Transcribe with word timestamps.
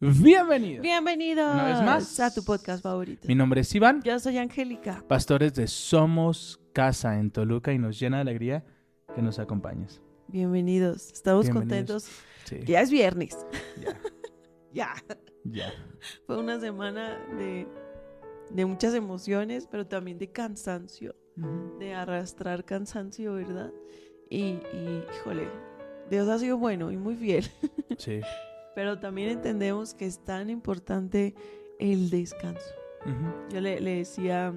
Bienvenido. 0.00 0.80
Bienvenidos 0.82 1.52
Una 1.54 1.64
vez 1.64 1.82
más. 1.82 2.20
a 2.20 2.32
tu 2.32 2.44
podcast 2.44 2.82
favorito. 2.84 3.26
Mi 3.26 3.34
nombre 3.34 3.62
es 3.62 3.74
Iván, 3.74 4.00
Yo 4.02 4.18
soy 4.20 4.38
Angélica. 4.38 5.02
pastores 5.08 5.54
de 5.54 5.66
Somos 5.66 6.60
Casa 6.72 7.18
en 7.18 7.32
Toluca 7.32 7.72
y 7.72 7.78
nos 7.78 7.98
llena 7.98 8.18
de 8.18 8.20
alegría 8.22 8.64
que 9.14 9.22
nos 9.22 9.40
acompañes. 9.40 10.00
Bienvenidos. 10.28 11.10
Estamos 11.12 11.46
Bienvenidos. 11.46 12.04
contentos. 12.04 12.24
Sí, 12.44 12.60
Ya 12.64 12.80
es 12.80 12.90
viernes. 12.92 13.36
ya, 13.82 13.98
Ya. 14.72 14.94
ya. 15.44 15.72
Fue 16.26 16.38
una 16.38 16.60
semana 16.60 17.18
de, 17.36 17.66
de 18.50 18.66
muchas 18.66 18.94
emociones, 18.94 19.66
pero 19.68 19.84
también 19.86 20.18
de 20.18 20.30
cansancio. 20.30 21.16
De 21.80 21.94
arrastrar 21.94 22.64
cansancio, 22.64 23.34
¿verdad? 23.34 23.72
Y, 24.30 24.60
y, 24.72 25.02
híjole, 25.16 25.48
Dios 26.08 26.28
ha 26.28 26.38
sido 26.38 26.56
bueno 26.56 26.92
y 26.92 26.96
muy 26.96 27.16
fiel. 27.16 27.46
Sí. 27.96 28.20
Pero 28.78 29.00
también 29.00 29.30
entendemos 29.30 29.92
que 29.92 30.06
es 30.06 30.20
tan 30.20 30.50
importante 30.50 31.34
el 31.80 32.10
descanso. 32.10 32.70
Ujú. 33.04 33.52
Yo 33.52 33.60
le, 33.60 33.80
le 33.80 33.96
decía 33.96 34.54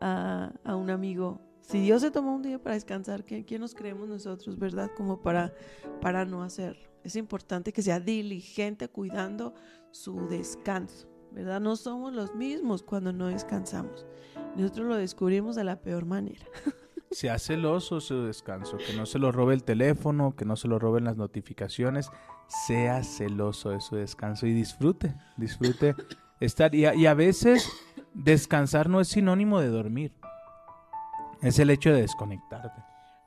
a, 0.00 0.52
a 0.64 0.74
un 0.74 0.90
amigo, 0.90 1.40
si 1.60 1.78
Dios 1.80 2.02
se 2.02 2.10
tomó 2.10 2.34
un 2.34 2.42
día 2.42 2.60
para 2.60 2.74
descansar, 2.74 3.22
¿qué, 3.22 3.46
qué 3.46 3.56
nos 3.56 3.76
creemos 3.76 4.08
nosotros, 4.08 4.58
verdad? 4.58 4.90
Como 4.96 5.22
para, 5.22 5.54
para 6.00 6.24
no 6.24 6.42
hacerlo. 6.42 6.88
Es 7.04 7.14
importante 7.14 7.72
que 7.72 7.82
sea 7.82 8.00
diligente 8.00 8.88
cuidando 8.88 9.54
su 9.92 10.26
descanso, 10.26 11.06
¿verdad? 11.30 11.60
No 11.60 11.76
somos 11.76 12.12
los 12.12 12.34
mismos 12.34 12.82
cuando 12.82 13.12
no 13.12 13.28
descansamos. 13.28 14.04
Nosotros 14.56 14.88
lo 14.88 14.96
descubrimos 14.96 15.54
de 15.54 15.62
la 15.62 15.80
peor 15.80 16.04
manera. 16.04 16.46
Sea 17.12 17.38
celoso 17.38 18.00
su 18.00 18.24
descanso, 18.24 18.76
que 18.76 18.92
no 18.96 19.06
se 19.06 19.20
lo 19.20 19.30
robe 19.30 19.54
el 19.54 19.62
teléfono, 19.62 20.34
que 20.34 20.44
no 20.44 20.56
se 20.56 20.66
lo 20.66 20.80
roben 20.80 21.04
las 21.04 21.16
notificaciones. 21.16 22.10
Sea 22.48 23.02
celoso 23.02 23.70
de 23.70 23.80
su 23.80 23.96
descanso 23.96 24.46
y 24.46 24.52
disfrute, 24.52 25.14
disfrute 25.36 25.94
estar. 26.40 26.74
Y 26.74 26.86
a, 26.86 26.94
y 26.94 27.06
a 27.06 27.14
veces 27.14 27.68
descansar 28.12 28.88
no 28.88 29.00
es 29.00 29.08
sinónimo 29.08 29.60
de 29.60 29.68
dormir, 29.68 30.12
es 31.42 31.58
el 31.58 31.70
hecho 31.70 31.92
de 31.92 32.02
desconectarte. 32.02 32.82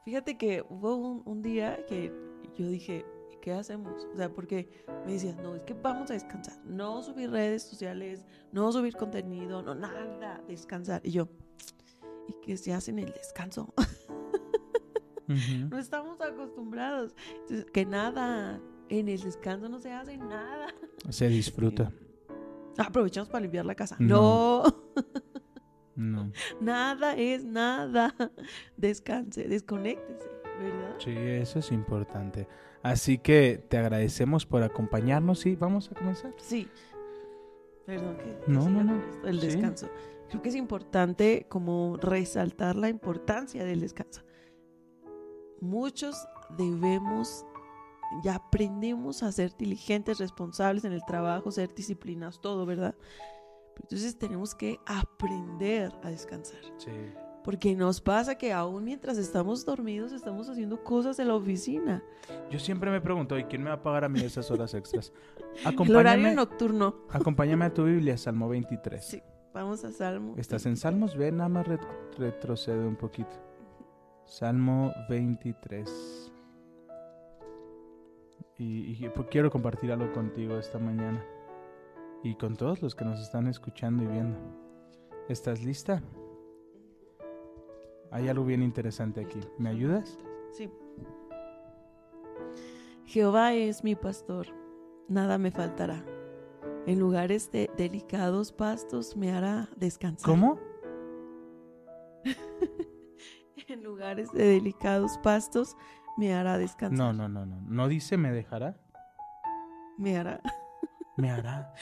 Fíjate 0.06 0.38
que 0.38 0.64
hubo 0.70 0.96
un, 0.96 1.22
un 1.26 1.42
día 1.42 1.86
que 1.88 2.14
yo 2.58 2.68
dije, 2.68 3.06
¿qué 3.42 3.54
hacemos? 3.54 4.08
O 4.14 4.18
sea, 4.18 4.30
porque 4.30 4.70
me 5.06 5.14
decías, 5.14 5.36
no, 5.38 5.56
es 5.56 5.64
que 5.64 5.74
vamos 5.74 6.10
a 6.12 6.14
descansar, 6.14 6.58
no 6.66 7.02
subir 7.02 7.30
redes 7.32 7.64
sociales, 7.64 8.26
no 8.52 8.72
subir 8.72 8.96
contenido, 8.96 9.62
no 9.62 9.76
nada, 9.76 10.42
descansar. 10.48 11.02
Y 11.04 11.12
yo, 11.12 11.30
¿y 12.28 12.34
qué 12.42 12.58
se 12.58 12.74
hace 12.74 12.92
en 12.92 13.00
el 13.00 13.14
descanso? 13.14 13.74
No 15.70 15.78
estamos 15.78 16.22
acostumbrados. 16.22 17.14
Entonces, 17.42 17.66
que 17.72 17.86
nada, 17.86 18.62
en 18.90 19.10
el 19.10 19.22
descanso 19.22 19.70
no 19.70 19.80
se 19.80 19.92
hace 19.92 20.18
nada. 20.18 20.68
Se 21.10 21.28
disfruta. 21.28 21.92
Aprovechamos 22.78 23.30
para 23.30 23.42
limpiar 23.42 23.66
la 23.66 23.76
casa. 23.76 23.96
No. 24.00 24.64
no 25.96 26.24
No. 26.26 26.32
nada 26.62 27.16
es 27.16 27.44
nada. 27.44 28.14
Descanse, 28.78 29.48
desconéctese, 29.48 30.30
¿verdad? 30.60 30.96
Sí, 31.00 31.12
eso 31.12 31.60
es 31.60 31.72
importante. 31.72 32.48
Así 32.84 33.18
que 33.18 33.64
te 33.68 33.78
agradecemos 33.78 34.46
por 34.46 34.62
acompañarnos 34.64 35.46
y 35.48 35.56
vamos 35.56 35.92
a 35.92 35.96
comenzar. 35.96 36.34
Sí. 36.38 36.68
Perdón 37.86 38.18
que 38.18 38.52
No, 38.52 38.66
que 38.66 38.70
no, 38.70 38.84
no. 38.84 39.02
el 39.28 39.40
Sí. 39.42 39.48
descanso. 39.48 39.90
Creo 40.30 40.42
que 40.42 40.50
es 40.50 40.56
importante 40.56 41.46
como 41.50 41.98
resaltar 41.98 42.76
la 42.76 42.90
importancia 42.90 43.64
del 43.64 43.80
descanso. 43.80 44.22
Muchos 45.62 46.28
debemos, 46.58 47.46
ya 48.24 48.36
aprendemos 48.36 49.24
a 49.24 49.32
ser 49.32 49.56
diligentes, 49.58 50.20
responsables 50.20 50.86
en 50.86 50.94
el 50.94 51.04
trabajo, 51.06 51.52
ser 51.52 51.74
disciplinados, 51.76 52.40
todo, 52.42 52.66
¿verdad? 52.66 52.96
Pero 53.74 53.84
entonces 53.84 54.18
tenemos 54.18 54.56
que 54.56 54.80
aprender 54.86 55.92
a 56.04 56.10
descansar. 56.10 56.60
Sí. 56.78 56.92
Porque 57.44 57.76
nos 57.76 58.02
pasa 58.02 58.36
que 58.36 58.52
aún 58.52 58.84
mientras 58.84 59.18
estamos 59.18 59.64
dormidos 59.66 60.12
estamos 60.12 60.50
haciendo 60.50 60.84
cosas 60.84 61.18
en 61.20 61.30
la 61.30 61.36
oficina. 61.36 62.04
Yo 62.52 62.60
siempre 62.60 62.92
me 62.92 63.00
pregunto, 63.00 63.38
¿y 63.38 63.46
quién 63.46 63.64
me 63.64 63.70
va 63.70 63.76
a 63.78 63.84
pagar 63.84 64.04
a 64.04 64.10
mí 64.10 64.20
esas 64.20 64.52
horas 64.52 64.74
extras? 64.74 65.14
El 65.64 65.68
horario 65.68 65.74
Acompáñame, 65.74 66.36
nocturno. 66.36 66.96
acompáñame 67.10 67.66
a 67.66 67.74
tu 67.74 67.86
Biblia, 67.86 68.18
Salmo 68.18 68.50
23. 68.50 69.06
Sí. 69.06 69.22
Vamos 69.54 69.84
a 69.86 69.92
Salmo. 69.92 70.34
¿Estás 70.38 70.66
en 70.66 70.76
Salmos? 70.76 71.16
Ve, 71.16 71.32
nada 71.32 71.50
más 71.50 71.66
ret- 71.68 71.88
retrocede 72.18 72.86
un 72.86 72.96
poquito. 72.98 73.32
Salmo 74.26 74.92
23. 75.10 76.27
Y, 78.58 79.06
y 79.06 79.10
pues 79.10 79.28
quiero 79.30 79.52
compartir 79.52 79.92
algo 79.92 80.12
contigo 80.14 80.58
esta 80.58 80.80
mañana. 80.80 81.24
Y 82.24 82.36
con 82.36 82.56
todos 82.56 82.82
los 82.82 82.96
que 82.96 83.06
nos 83.06 83.20
están 83.20 83.48
escuchando 83.48 84.04
y 84.04 84.08
viendo. 84.08 84.38
¿Estás 85.30 85.64
lista? 85.64 86.02
Hay 88.12 88.30
algo 88.30 88.46
bien 88.46 88.64
interesante 88.64 89.22
aquí. 89.22 89.40
¿Me 89.58 89.70
ayudas? 89.70 90.18
Sí. 90.52 90.70
Jehová 93.06 93.54
es 93.54 93.84
mi 93.84 93.96
pastor, 93.96 94.48
nada 95.08 95.38
me 95.38 95.52
faltará. 95.52 96.04
En 96.86 97.00
lugares 97.00 97.52
de 97.52 97.70
delicados 97.78 98.52
pastos 98.52 99.16
me 99.16 99.32
hará 99.32 99.70
descansar. 99.76 100.30
¿Cómo? 100.30 100.60
En 103.70 103.84
lugares 103.84 104.32
de 104.32 104.46
delicados 104.46 105.18
pastos 105.18 105.76
me 106.18 106.34
hará 106.34 106.58
descansar. 106.58 106.98
No, 106.98 107.14
no, 107.14 107.30
no, 107.30 107.46
no. 107.46 107.62
¿No 107.62 107.88
dice 107.88 108.18
me 108.18 108.32
dejará? 108.32 108.76
Me 109.98 110.18
hará. 110.18 110.42
Me 111.18 111.32
hará. 111.32 111.74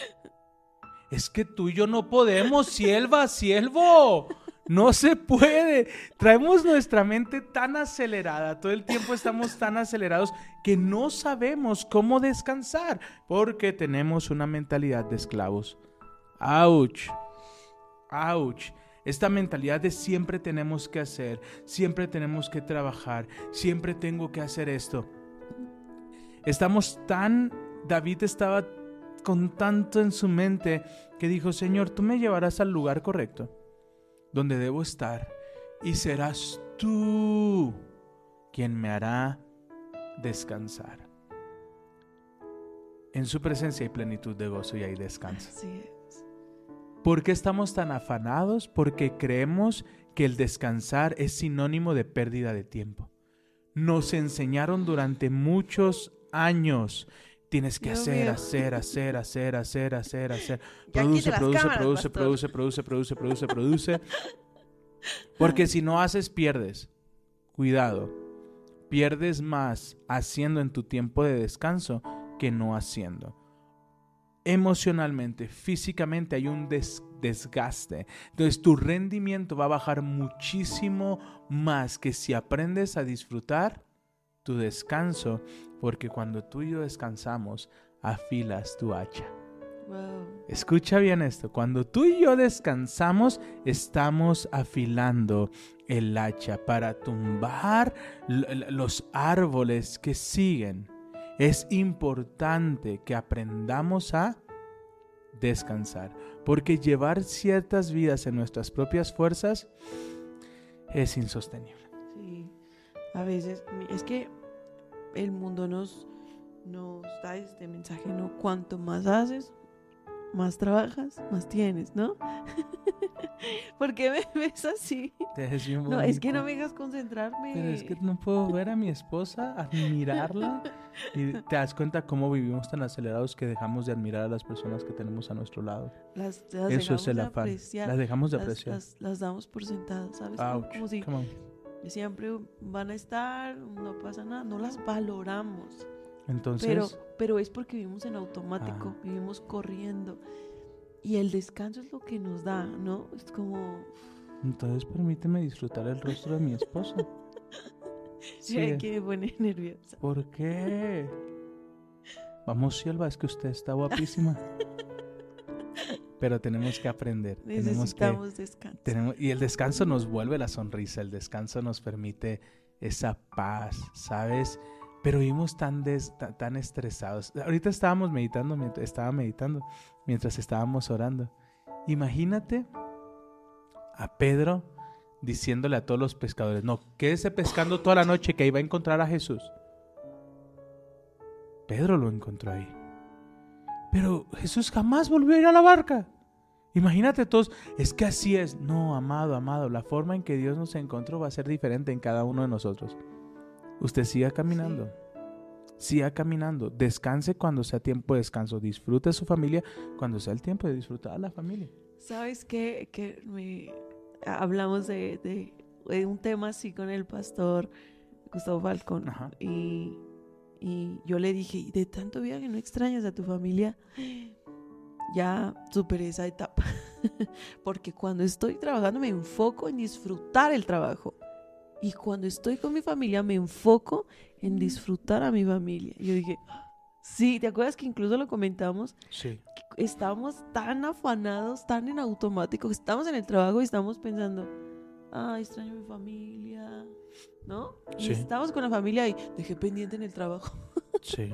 Es 1.12 1.30
que 1.30 1.44
tú 1.44 1.68
y 1.68 1.74
yo 1.74 1.88
no 1.88 2.10
podemos, 2.10 2.68
sierva, 2.68 3.28
siervo. 3.28 4.30
No 4.68 4.94
se 4.94 5.16
puede. 5.16 5.90
Traemos 6.18 6.64
nuestra 6.64 7.04
mente 7.04 7.42
tan 7.42 7.76
acelerada, 7.76 8.60
todo 8.60 8.72
el 8.72 8.86
tiempo 8.86 9.14
estamos 9.14 9.58
tan 9.58 9.78
acelerados 9.78 10.34
que 10.64 10.78
no 10.78 11.10
sabemos 11.10 11.86
cómo 11.86 12.20
descansar 12.22 13.00
porque 13.28 13.74
tenemos 13.74 14.32
una 14.32 14.48
mentalidad 14.48 15.06
de 15.06 15.18
esclavos. 15.18 15.78
Ouch. 16.40 17.10
Ouch. 18.10 18.72
Esta 19.06 19.30
mentalidad 19.30 19.80
de 19.80 19.92
siempre 19.92 20.40
tenemos 20.40 20.90
que 20.90 21.00
hacer, 21.00 21.40
siempre 21.64 22.08
tenemos 22.08 22.50
que 22.50 22.62
trabajar, 22.62 23.28
siempre 23.52 23.94
tengo 23.94 24.32
que 24.32 24.42
hacer 24.42 24.68
esto. 24.68 25.08
Estamos 26.44 27.00
tan, 27.06 27.54
David 27.88 28.24
estaba 28.24 28.68
con 29.24 29.56
tanto 29.56 30.02
en 30.02 30.12
su 30.12 30.28
mente 30.28 30.84
que 31.20 31.28
dijo, 31.28 31.54
Señor, 31.54 31.92
tú 31.92 32.02
me 32.02 32.20
llevarás 32.20 32.60
al 32.60 32.72
lugar 32.72 33.04
correcto, 33.04 33.50
donde 34.34 34.58
debo 34.58 34.82
estar, 34.82 35.28
y 35.84 35.94
serás 35.94 36.62
tú 36.78 37.74
quien 38.52 38.76
me 38.76 38.90
hará 38.90 39.40
descansar. 40.22 41.08
En 43.14 43.26
su 43.26 43.40
presencia 43.40 43.86
hay 43.86 43.90
plenitud 43.90 44.36
de 44.36 44.48
gozo 44.48 44.78
y 44.78 44.84
hay 44.84 44.96
descanso. 44.96 45.52
¿Por 47.06 47.22
qué 47.22 47.32
estamos 47.32 47.76
tan 47.76 47.92
afanados? 47.92 48.68
Porque 48.68 49.16
creemos 49.16 49.86
que 50.16 50.26
el 50.26 50.38
descansar 50.38 51.14
es 51.20 51.34
sinónimo 51.34 51.94
de 51.94 52.04
pérdida 52.04 52.52
de 52.52 52.64
tiempo. 52.64 53.12
Nos 53.76 54.12
enseñaron 54.16 54.86
durante 54.86 55.30
muchos 55.30 56.12
años. 56.32 57.08
Tienes 57.50 57.80
que 57.80 57.92
hacer, 57.92 58.28
hacer, 58.30 58.74
hacer, 58.74 59.18
hacer, 59.18 59.56
hacer, 59.56 59.94
hacer, 59.94 60.32
hacer. 60.32 60.60
Produce, 60.92 61.32
produce, 61.32 61.70
produce, 61.70 62.10
produce, 62.10 62.50
produce, 62.50 62.84
produce, 62.84 63.16
produce, 63.16 63.48
produce. 63.48 64.02
Porque 65.38 65.68
si 65.68 65.84
no 65.84 66.02
haces, 66.02 66.32
pierdes. 66.32 66.90
Cuidado. 67.52 68.10
Pierdes 68.90 69.44
más 69.44 69.96
haciendo 70.08 70.60
en 70.60 70.72
tu 70.72 70.82
tiempo 70.82 71.24
de 71.24 71.36
descanso 71.36 72.02
que 72.40 72.50
no 72.50 72.76
haciendo 72.76 73.45
emocionalmente, 74.46 75.48
físicamente 75.48 76.36
hay 76.38 76.48
un 76.48 76.70
des- 76.70 77.04
desgaste. 77.20 78.06
Entonces 78.30 78.62
tu 78.62 78.76
rendimiento 78.76 79.56
va 79.56 79.66
a 79.66 79.70
bajar 79.70 80.02
muchísimo 80.02 81.20
más 81.50 81.98
que 81.98 82.14
si 82.14 82.34
aprendes 82.34 82.96
a 82.96 83.04
disfrutar 83.04 83.84
tu 84.44 84.56
descanso, 84.56 85.42
porque 85.82 86.08
cuando 86.08 86.44
tú 86.44 86.62
y 86.62 86.70
yo 86.72 86.82
descansamos, 86.82 87.70
afilas 88.02 88.78
tu 88.78 88.94
hacha. 88.94 89.26
Wow. 89.88 90.46
Escucha 90.48 91.00
bien 91.00 91.22
esto, 91.24 91.52
cuando 91.52 91.84
tú 91.86 92.06
y 92.06 92.22
yo 92.22 92.36
descansamos, 92.36 93.42
estamos 93.66 94.48
afilando 94.52 95.50
el 95.88 96.16
hacha 96.18 96.64
para 96.64 97.00
tumbar 97.00 97.94
los 98.28 99.04
árboles 99.14 99.98
que 100.00 100.14
siguen. 100.14 100.88
Es 101.38 101.68
importante 101.70 103.02
que 103.04 103.16
aprendamos 103.16 104.14
a 104.14 104.38
descansar, 105.42 106.16
porque 106.46 106.78
llevar 106.78 107.24
ciertas 107.24 107.92
vidas 107.92 108.26
en 108.26 108.36
nuestras 108.36 108.72
propias 108.72 109.14
fuerzas 109.14 109.68
es 110.94 111.18
insostenible. 111.18 111.90
Sí. 112.16 112.50
A 113.14 113.24
veces, 113.24 113.64
es 113.90 114.04
que 114.04 114.30
el 115.14 115.32
mundo 115.32 115.68
nos, 115.68 116.08
nos 116.66 117.04
da 117.24 117.36
este 117.36 117.68
mensaje, 117.68 118.08
¿no? 118.10 118.38
Cuanto 118.38 118.78
más 118.78 119.06
haces, 119.06 119.54
más 120.36 120.58
trabajas, 120.58 121.22
más 121.32 121.48
tienes, 121.48 121.96
¿no? 121.96 122.16
¿Por 123.78 123.94
qué 123.94 124.10
me 124.12 124.20
ves 124.40 124.66
así? 124.66 125.14
No, 125.90 126.02
es 126.02 126.20
que 126.20 126.32
no 126.32 126.44
me 126.44 126.56
dejas 126.56 126.74
concentrarme. 126.74 127.52
Pero 127.54 127.68
es 127.70 127.84
que 127.84 127.96
no 128.02 128.20
puedo 128.20 128.52
ver 128.52 128.70
a 128.70 128.76
mi 128.76 128.90
esposa, 128.90 129.54
admirarla. 129.58 130.64
Y 131.14 131.34
te 131.34 131.56
das 131.56 131.74
cuenta 131.74 132.06
cómo 132.06 132.32
vivimos 132.32 132.70
tan 132.70 132.82
acelerados 132.82 133.36
que 133.36 133.46
dejamos 133.46 133.86
de 133.86 133.94
admirar 133.94 134.24
a 134.24 134.28
las 134.28 134.44
personas 134.44 134.84
que 134.84 134.94
tenemos 134.94 135.30
a 135.30 135.34
nuestro 135.34 135.62
lado. 135.62 135.92
las, 136.16 136.46
las 136.54 136.72
Eso 136.72 136.96
es 136.96 137.08
el 137.08 137.20
afán. 137.20 137.44
apreciar, 137.44 137.88
Las 137.90 137.98
dejamos 137.98 138.32
de 138.32 138.38
las- 138.38 138.46
apreciar. 138.46 138.76
Las, 138.76 138.96
las 139.00 139.20
damos 139.20 139.48
por 139.48 139.66
sentadas, 139.66 140.18
¿sabes? 140.18 140.40
Ouch, 140.40 140.66
Como 140.74 140.88
si 140.88 141.04
siempre 141.90 142.30
van 142.62 142.90
a 142.92 142.96
estar, 142.96 143.58
no 143.58 144.00
pasa 144.00 144.24
nada, 144.24 144.44
no 144.44 144.58
las 144.58 144.84
valoramos. 144.86 145.86
Entonces, 146.28 146.68
Pero, 146.68 146.88
pero 147.18 147.40
es 147.40 147.50
porque 147.50 147.78
vivimos 147.78 148.06
en 148.06 148.16
automático, 148.16 148.96
vivimos 149.04 149.42
corriendo. 149.42 150.20
Y 151.04 151.18
el 151.18 151.30
descanso 151.30 151.82
es 151.82 151.92
lo 151.92 152.00
que 152.00 152.18
nos 152.18 152.44
da, 152.44 152.66
¿no? 152.66 153.10
Es 153.16 153.32
como, 153.32 153.84
entonces 154.44 154.86
permíteme 154.86 155.42
disfrutar 155.42 155.88
el 155.88 156.00
rostro 156.00 156.36
de 156.36 156.40
mi 156.40 156.54
esposa. 156.54 156.96
sí, 158.40 158.78
que 158.78 159.00
me 159.00 159.02
pone 159.02 159.36
nerviosa. 159.40 159.98
¿Por 159.98 160.24
qué? 160.32 161.10
Vamos, 162.46 162.78
Silva, 162.78 163.08
es 163.08 163.18
que 163.18 163.26
usted 163.26 163.50
está 163.50 163.74
guapísima. 163.74 164.38
Pero 166.20 166.40
tenemos 166.40 166.80
que 166.80 166.88
aprender. 166.88 167.38
Tenemos 167.38 167.94
que, 167.94 168.02
Necesitamos 168.06 168.38
descanso. 168.38 168.80
tenemos, 168.84 169.16
y 169.20 169.32
el 169.32 169.40
descanso 169.40 169.86
nos 169.86 170.06
vuelve 170.06 170.38
la 170.38 170.48
sonrisa, 170.48 171.02
el 171.02 171.12
descanso 171.12 171.62
nos 171.62 171.82
permite 171.82 172.40
esa 172.80 173.18
paz, 173.36 173.80
¿sabes? 173.94 174.60
Pero 175.06 175.20
vivimos 175.20 175.56
tan, 175.56 175.84
des- 175.84 176.18
ta- 176.18 176.36
tan 176.36 176.56
estresados. 176.56 177.32
Ahorita 177.46 177.70
estábamos 177.70 178.12
meditando, 178.12 178.58
estaba 178.82 179.12
meditando 179.12 179.60
mientras 180.08 180.40
estábamos 180.40 180.90
orando. 180.90 181.30
Imagínate 181.86 182.66
a 183.96 184.18
Pedro 184.18 184.64
diciéndole 185.22 185.76
a 185.76 185.86
todos 185.86 186.00
los 186.00 186.16
pescadores, 186.16 186.64
no, 186.64 186.80
quédese 186.98 187.30
pescando 187.30 187.82
toda 187.82 187.98
la 187.98 188.06
noche 188.06 188.34
que 188.34 188.46
ahí 188.46 188.50
va 188.50 188.58
a 188.58 188.64
encontrar 188.64 189.00
a 189.00 189.06
Jesús. 189.06 189.44
Pedro 191.68 191.98
lo 191.98 192.10
encontró 192.10 192.52
ahí. 192.54 192.68
Pero 193.92 194.26
Jesús 194.38 194.72
jamás 194.72 195.10
volvió 195.10 195.36
a 195.36 195.40
ir 195.40 195.46
a 195.46 195.52
la 195.52 195.62
barca. 195.62 196.08
Imagínate 196.74 197.28
todos, 197.28 197.52
es 197.78 197.94
que 197.94 198.06
así 198.06 198.36
es. 198.36 198.56
No, 198.60 198.96
amado, 198.96 199.36
amado, 199.36 199.70
la 199.70 199.84
forma 199.84 200.16
en 200.16 200.24
que 200.24 200.36
Dios 200.36 200.58
nos 200.58 200.74
encontró 200.74 201.20
va 201.20 201.28
a 201.28 201.32
ser 201.32 201.48
diferente 201.48 201.92
en 201.92 202.00
cada 202.00 202.24
uno 202.24 202.42
de 202.42 202.48
nosotros. 202.48 202.98
Usted 203.82 204.04
siga 204.04 204.32
caminando. 204.32 204.90
Siga 205.78 206.12
caminando. 206.12 206.70
Descanse 206.70 207.36
cuando 207.36 207.64
sea 207.64 207.80
tiempo 207.80 208.14
de 208.14 208.20
descanso. 208.22 208.60
Disfrute 208.60 209.12
su 209.14 209.26
familia 209.26 209.64
cuando 209.98 210.20
sea 210.20 210.34
el 210.34 210.42
tiempo 210.42 210.68
de 210.68 210.76
disfrutar 210.76 211.14
a 211.14 211.18
la 211.18 211.32
familia. 211.32 211.70
¿Sabes 212.00 212.46
qué? 212.46 212.90
Que 212.92 213.22
me 213.26 213.74
hablamos 214.26 214.88
de, 214.88 215.20
de- 215.24 215.54
de 215.88 216.06
un 216.06 216.18
tema 216.18 216.48
así 216.50 216.74
con 216.74 216.90
el 216.90 217.06
pastor 217.06 217.70
Gustavo 218.32 218.60
Falcón. 218.62 219.08
Ajá. 219.10 219.30
Y, 219.40 219.98
y 220.60 221.00
yo 221.06 221.20
le 221.20 221.32
dije, 221.34 221.58
"¿Y 221.60 221.72
de 221.72 221.86
tanto 221.86 222.22
viaje 222.22 222.48
no 222.50 222.58
extrañas 222.58 223.04
a 223.06 223.12
tu 223.14 223.24
familia? 223.24 223.78
Ya 225.14 225.54
superé 225.72 226.10
esa 226.10 226.26
etapa. 226.26 226.64
Porque 227.64 227.94
cuando 227.94 228.24
estoy 228.24 228.56
trabajando 228.56 229.00
me 229.00 229.08
enfoco 229.08 229.70
en 229.70 229.78
disfrutar 229.78 230.52
el 230.52 230.66
trabajo. 230.66 231.14
Y 231.82 231.92
cuando 231.94 232.28
estoy 232.28 232.58
con 232.58 232.74
mi 232.74 232.82
familia 232.82 233.22
me 233.24 233.36
enfoco 233.36 234.06
en 234.42 234.58
disfrutar 234.58 235.24
a 235.24 235.32
mi 235.32 235.44
familia. 235.46 235.94
Y 235.98 236.08
yo 236.08 236.14
dije, 236.14 236.38
sí, 237.02 237.40
¿te 237.40 237.48
acuerdas 237.48 237.76
que 237.76 237.86
incluso 237.86 238.18
lo 238.18 238.28
comentamos? 238.28 238.96
Sí. 239.10 239.40
estamos 239.78 240.38
tan 240.54 240.86
afanados, 240.86 241.68
tan 241.68 241.90
en 241.90 242.00
automático, 242.00 242.70
que 242.70 242.74
estamos 242.74 243.08
en 243.08 243.16
el 243.16 243.26
trabajo 243.26 243.60
y 243.60 243.66
estamos 243.66 243.98
pensando, 243.98 244.48
ay, 245.12 245.42
extraño 245.42 245.74
a 245.74 245.76
mi 245.76 245.84
familia, 245.84 246.86
¿no? 247.46 247.76
Y 248.00 248.06
Sí. 248.06 248.12
estamos 248.14 248.54
con 248.54 248.64
la 248.64 248.70
familia 248.70 249.08
y 249.10 249.16
dejé 249.38 249.56
pendiente 249.56 249.98
en 249.98 250.04
el 250.04 250.14
trabajo. 250.14 250.58
Sí. 251.02 251.30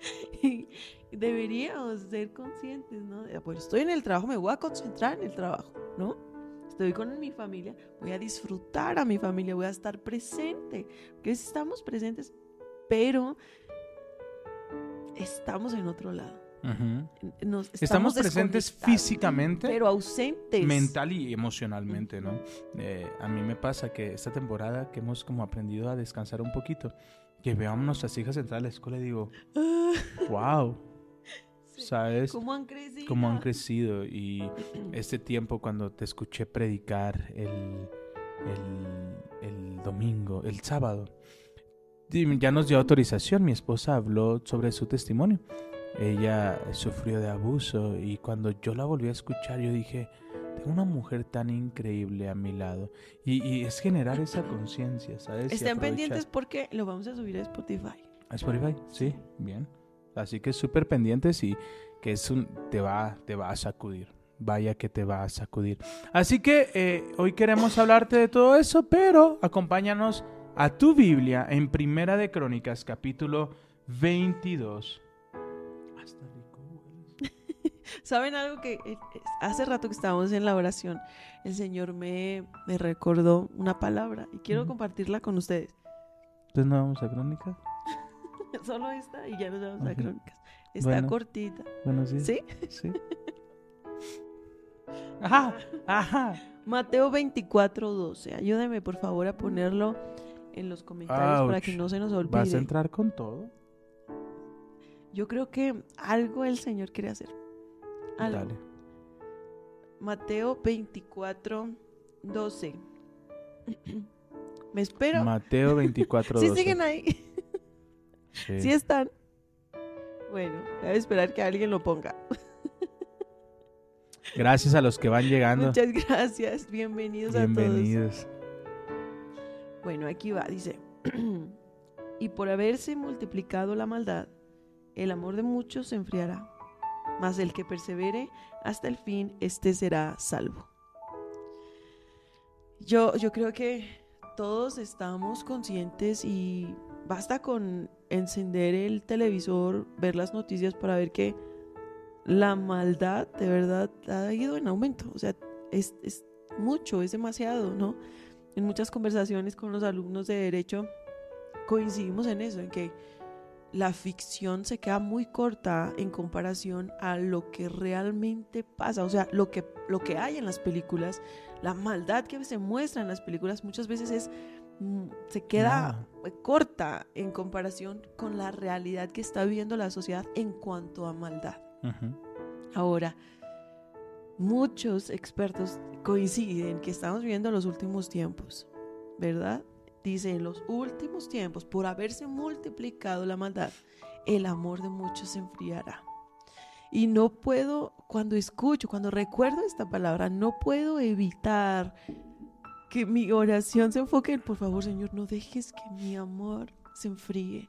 y 0.42 0.66
deberíamos 1.12 2.00
ser 2.00 2.32
conscientes, 2.32 3.00
¿no? 3.02 3.22
De, 3.22 3.40
Pues 3.40 3.58
estoy 3.58 3.80
en 3.80 3.90
el 3.90 4.02
trabajo, 4.02 4.26
me 4.26 4.36
voy 4.36 4.52
a 4.52 4.56
concentrar 4.56 5.18
en 5.18 5.26
el 5.26 5.34
trabajo, 5.34 5.72
¿no? 5.98 6.16
Estoy 6.80 6.94
con 6.94 7.20
mi 7.20 7.30
familia, 7.30 7.76
voy 8.00 8.12
a 8.12 8.18
disfrutar 8.18 8.98
a 8.98 9.04
mi 9.04 9.18
familia, 9.18 9.54
voy 9.54 9.66
a 9.66 9.68
estar 9.68 9.98
presente, 9.98 10.86
porque 11.12 11.30
estamos 11.32 11.82
presentes, 11.82 12.32
pero 12.88 13.36
estamos 15.14 15.74
en 15.74 15.86
otro 15.88 16.10
lado. 16.10 16.40
Ujú. 16.64 17.06
Nos- 17.46 17.70
Estamos 17.74 18.14
presentes 18.14 18.64
desconectados, 18.64 19.02
físicamente, 19.02 19.68
pero 19.68 19.88
ausentes. 19.88 20.64
mental 20.66 21.12
y 21.12 21.34
emocionalmente, 21.34 22.22
¿no? 22.22 22.32
Eh, 22.78 23.06
a 23.20 23.28
mí 23.28 23.42
me 23.42 23.56
pasa 23.56 23.92
que 23.92 24.14
esta 24.14 24.32
temporada 24.32 24.90
que 24.90 25.00
hemos 25.00 25.22
como 25.22 25.42
aprendido 25.42 25.90
a 25.90 25.96
descansar 25.96 26.40
un 26.40 26.50
poquito, 26.50 26.94
que 27.42 27.54
veamos 27.54 27.82
a 27.82 27.86
nuestras 27.88 28.16
hijas 28.16 28.38
entrar 28.38 28.56
a 28.60 28.62
la 28.62 28.68
escuela 28.68 28.96
y 28.96 29.02
digo, 29.02 29.30
wow, 30.30 30.72
Sí. 30.72 30.89
¿Sabes? 31.80 32.32
¿Cómo 32.32 32.52
han 32.52 32.66
crecido? 32.66 33.06
Cómo 33.08 33.28
han 33.28 33.38
crecido 33.38 34.04
y 34.04 34.42
este 34.92 35.18
tiempo 35.18 35.60
cuando 35.60 35.90
te 35.92 36.04
escuché 36.04 36.46
predicar 36.46 37.32
el, 37.34 37.88
el, 38.46 39.48
el 39.48 39.82
domingo, 39.82 40.42
el 40.44 40.60
sábado, 40.60 41.06
ya 42.10 42.50
nos 42.50 42.68
dio 42.68 42.78
autorización, 42.78 43.44
mi 43.44 43.52
esposa 43.52 43.96
habló 43.96 44.42
sobre 44.44 44.72
su 44.72 44.86
testimonio. 44.86 45.38
Ella 45.98 46.60
sufrió 46.72 47.20
de 47.20 47.28
abuso 47.28 47.96
y 47.96 48.16
cuando 48.18 48.50
yo 48.60 48.74
la 48.74 48.84
volví 48.84 49.08
a 49.08 49.12
escuchar 49.12 49.60
yo 49.60 49.72
dije, 49.72 50.08
tengo 50.56 50.70
una 50.72 50.84
mujer 50.84 51.24
tan 51.24 51.50
increíble 51.50 52.28
a 52.28 52.34
mi 52.34 52.52
lado 52.52 52.92
y, 53.24 53.42
y 53.46 53.64
es 53.64 53.80
generar 53.80 54.20
esa 54.20 54.42
conciencia, 54.42 55.18
¿sabes? 55.18 55.52
Estén 55.52 55.78
pendientes 55.78 56.26
porque 56.26 56.68
lo 56.72 56.86
vamos 56.86 57.06
a 57.08 57.16
subir 57.16 57.36
a 57.38 57.42
Spotify. 57.42 58.04
¿A 58.28 58.36
Spotify? 58.36 58.74
Sí, 58.88 59.14
bien. 59.38 59.66
Así 60.14 60.40
que 60.40 60.52
súper 60.52 60.88
pendientes 60.88 61.42
y 61.44 61.56
que 62.00 62.12
es 62.12 62.30
un, 62.30 62.48
te, 62.70 62.80
va, 62.80 63.16
te 63.26 63.36
va 63.36 63.50
a 63.50 63.56
sacudir. 63.56 64.08
Vaya 64.38 64.74
que 64.74 64.88
te 64.88 65.04
va 65.04 65.22
a 65.22 65.28
sacudir. 65.28 65.78
Así 66.12 66.40
que 66.40 66.70
eh, 66.74 67.12
hoy 67.18 67.34
queremos 67.34 67.76
hablarte 67.78 68.16
de 68.16 68.28
todo 68.28 68.56
eso, 68.56 68.84
pero 68.84 69.38
acompáñanos 69.42 70.24
a 70.56 70.70
tu 70.70 70.94
Biblia 70.94 71.46
en 71.48 71.68
Primera 71.68 72.16
de 72.16 72.30
Crónicas, 72.30 72.84
capítulo 72.84 73.50
22. 73.86 75.02
Ah, 75.34 76.02
está 76.02 76.24
rico, 76.34 76.58
hueles. 76.70 77.72
¿Saben 78.02 78.34
algo 78.34 78.62
que 78.62 78.78
eh, 78.86 78.96
hace 79.42 79.66
rato 79.66 79.88
que 79.88 79.94
estábamos 79.94 80.32
en 80.32 80.46
la 80.46 80.54
oración, 80.54 80.98
el 81.44 81.54
Señor 81.54 81.92
me, 81.92 82.44
me 82.66 82.78
recordó 82.78 83.50
una 83.56 83.78
palabra 83.78 84.26
y 84.32 84.38
quiero 84.38 84.66
compartirla 84.66 85.20
con 85.20 85.36
ustedes. 85.36 85.74
Entonces 86.48 86.66
no 86.66 86.76
vamos 86.76 87.02
a 87.02 87.10
Crónicas. 87.10 87.56
Solo 88.62 88.90
esta 88.90 89.28
y 89.28 89.38
ya 89.38 89.50
nos 89.50 89.60
vamos 89.60 89.86
a 89.86 89.94
crónicas. 89.94 90.36
Está 90.74 90.90
Bueno. 90.90 91.08
cortita. 91.08 91.64
Buenos 91.84 92.10
días. 92.12 92.24
¿Sí? 92.26 92.40
Sí. 92.68 92.92
Ajá, 95.22 95.54
ajá. 95.86 96.32
Mateo 96.64 97.10
24, 97.10 97.90
12. 97.92 98.34
Ayúdeme 98.34 98.80
por 98.80 98.96
favor 98.96 99.26
a 99.26 99.36
ponerlo 99.36 99.94
en 100.54 100.68
los 100.70 100.82
comentarios 100.82 101.46
para 101.46 101.60
que 101.60 101.76
no 101.76 101.88
se 101.90 102.00
nos 102.00 102.12
olvide. 102.12 102.38
¿Vas 102.38 102.54
a 102.54 102.58
entrar 102.58 102.88
con 102.90 103.14
todo? 103.14 103.50
Yo 105.12 105.28
creo 105.28 105.50
que 105.50 105.84
algo 105.98 106.44
el 106.44 106.56
Señor 106.58 106.90
quiere 106.90 107.10
hacer. 107.10 107.28
Algo. 108.18 108.38
Dale. 108.38 108.54
Mateo 110.00 110.58
24, 110.64 111.68
12. 112.22 112.74
Me 114.72 114.80
espero. 114.82 115.22
Mateo 115.22 115.76
24, 115.76 116.40
¿Sí 116.40 116.48
12. 116.48 116.60
siguen 116.60 116.80
ahí? 116.80 117.04
Sí. 118.32 118.60
¿Sí 118.60 118.72
están? 118.72 119.10
Bueno, 120.30 120.62
voy 120.80 120.90
a 120.90 120.92
esperar 120.92 121.34
que 121.34 121.42
alguien 121.42 121.70
lo 121.70 121.82
ponga. 121.82 122.14
Gracias 124.36 124.74
a 124.74 124.80
los 124.80 124.98
que 124.98 125.08
van 125.08 125.28
llegando. 125.28 125.66
Muchas 125.66 125.92
gracias. 125.92 126.70
Bienvenidos, 126.70 127.34
a 127.34 127.46
todos. 127.46 127.56
Bienvenidos. 127.56 128.26
Bueno, 129.82 130.06
aquí 130.06 130.30
va, 130.30 130.44
dice. 130.48 130.78
y 132.20 132.28
por 132.28 132.48
haberse 132.48 132.94
multiplicado 132.94 133.74
la 133.74 133.86
maldad, 133.86 134.28
el 134.94 135.10
amor 135.10 135.34
de 135.34 135.42
muchos 135.42 135.88
se 135.88 135.96
enfriará. 135.96 136.48
Mas 137.20 137.38
el 137.38 137.52
que 137.52 137.64
persevere 137.64 138.30
hasta 138.62 138.88
el 138.88 138.96
fin, 138.96 139.36
este 139.40 139.74
será 139.74 140.16
salvo. 140.18 140.68
Yo, 142.78 143.16
yo 143.16 143.32
creo 143.32 143.52
que 143.52 144.00
todos 144.36 144.78
estamos 144.78 145.44
conscientes 145.44 146.24
y 146.24 146.74
basta 147.06 147.40
con 147.40 147.90
encender 148.08 148.74
el 148.74 149.02
televisor, 149.02 149.86
ver 149.98 150.16
las 150.16 150.34
noticias 150.34 150.74
para 150.74 150.96
ver 150.96 151.12
que 151.12 151.34
la 152.24 152.56
maldad 152.56 153.28
de 153.38 153.48
verdad 153.48 153.90
ha 154.08 154.32
ido 154.32 154.56
en 154.56 154.68
aumento. 154.68 155.06
O 155.14 155.18
sea, 155.18 155.34
es, 155.72 155.94
es 156.02 156.24
mucho, 156.58 157.02
es 157.02 157.12
demasiado, 157.12 157.74
¿no? 157.74 157.96
En 158.56 158.64
muchas 158.64 158.90
conversaciones 158.90 159.56
con 159.56 159.72
los 159.72 159.82
alumnos 159.82 160.26
de 160.26 160.34
derecho 160.34 160.86
coincidimos 161.66 162.26
en 162.26 162.40
eso, 162.40 162.60
en 162.60 162.68
que 162.68 162.92
la 163.72 163.92
ficción 163.92 164.64
se 164.64 164.78
queda 164.78 164.98
muy 164.98 165.26
corta 165.26 165.92
en 165.96 166.10
comparación 166.10 166.90
a 167.00 167.16
lo 167.16 167.50
que 167.52 167.68
realmente 167.68 168.64
pasa, 168.64 169.04
o 169.04 169.08
sea, 169.08 169.28
lo 169.30 169.50
que, 169.50 169.64
lo 169.88 170.00
que 170.00 170.18
hay 170.18 170.36
en 170.36 170.44
las 170.44 170.58
películas, 170.58 171.22
la 171.62 171.74
maldad 171.74 172.24
que 172.24 172.42
se 172.44 172.58
muestra 172.58 173.02
en 173.02 173.08
las 173.08 173.20
películas 173.20 173.62
muchas 173.62 173.86
veces 173.86 174.10
es 174.10 174.30
mm, 174.80 175.04
se 175.28 175.42
queda 175.46 176.06
corta 176.42 177.06
en 177.14 177.30
comparación 177.30 178.02
con 178.16 178.36
la 178.36 178.50
realidad 178.50 179.10
que 179.10 179.20
está 179.20 179.44
viviendo 179.44 179.76
la 179.76 179.90
sociedad 179.90 180.26
en 180.34 180.52
cuanto 180.52 181.06
a 181.06 181.12
maldad. 181.12 181.60
Ahora, 182.74 183.16
muchos 184.38 185.10
expertos 185.10 185.78
coinciden 186.04 186.80
que 186.80 186.90
estamos 186.90 187.22
viviendo 187.22 187.50
los 187.50 187.64
últimos 187.64 188.08
tiempos, 188.08 188.66
¿verdad? 189.18 189.62
Dice, 190.02 190.30
en 190.30 190.44
los 190.44 190.62
últimos 190.68 191.28
tiempos, 191.28 191.64
por 191.64 191.86
haberse 191.86 192.26
multiplicado 192.26 193.26
la 193.26 193.36
maldad, 193.36 193.70
el 194.26 194.46
amor 194.46 194.80
de 194.80 194.88
muchos 194.88 195.30
se 195.30 195.40
enfriará. 195.40 196.02
Y 196.90 197.06
no 197.06 197.28
puedo, 197.28 197.92
cuando 198.08 198.34
escucho, 198.34 198.88
cuando 198.88 199.10
recuerdo 199.10 199.62
esta 199.64 199.88
palabra, 199.88 200.28
no 200.28 200.58
puedo 200.58 200.98
evitar 201.00 201.94
que 202.90 203.06
mi 203.06 203.32
oración 203.32 203.92
se 203.92 204.00
enfoque 204.00 204.32
en, 204.32 204.40
por 204.40 204.56
favor, 204.56 204.84
Señor, 204.84 205.14
no 205.14 205.26
dejes 205.26 205.72
que 205.72 205.94
mi 205.94 206.16
amor 206.16 206.72
se 206.94 207.08
enfríe. 207.08 207.68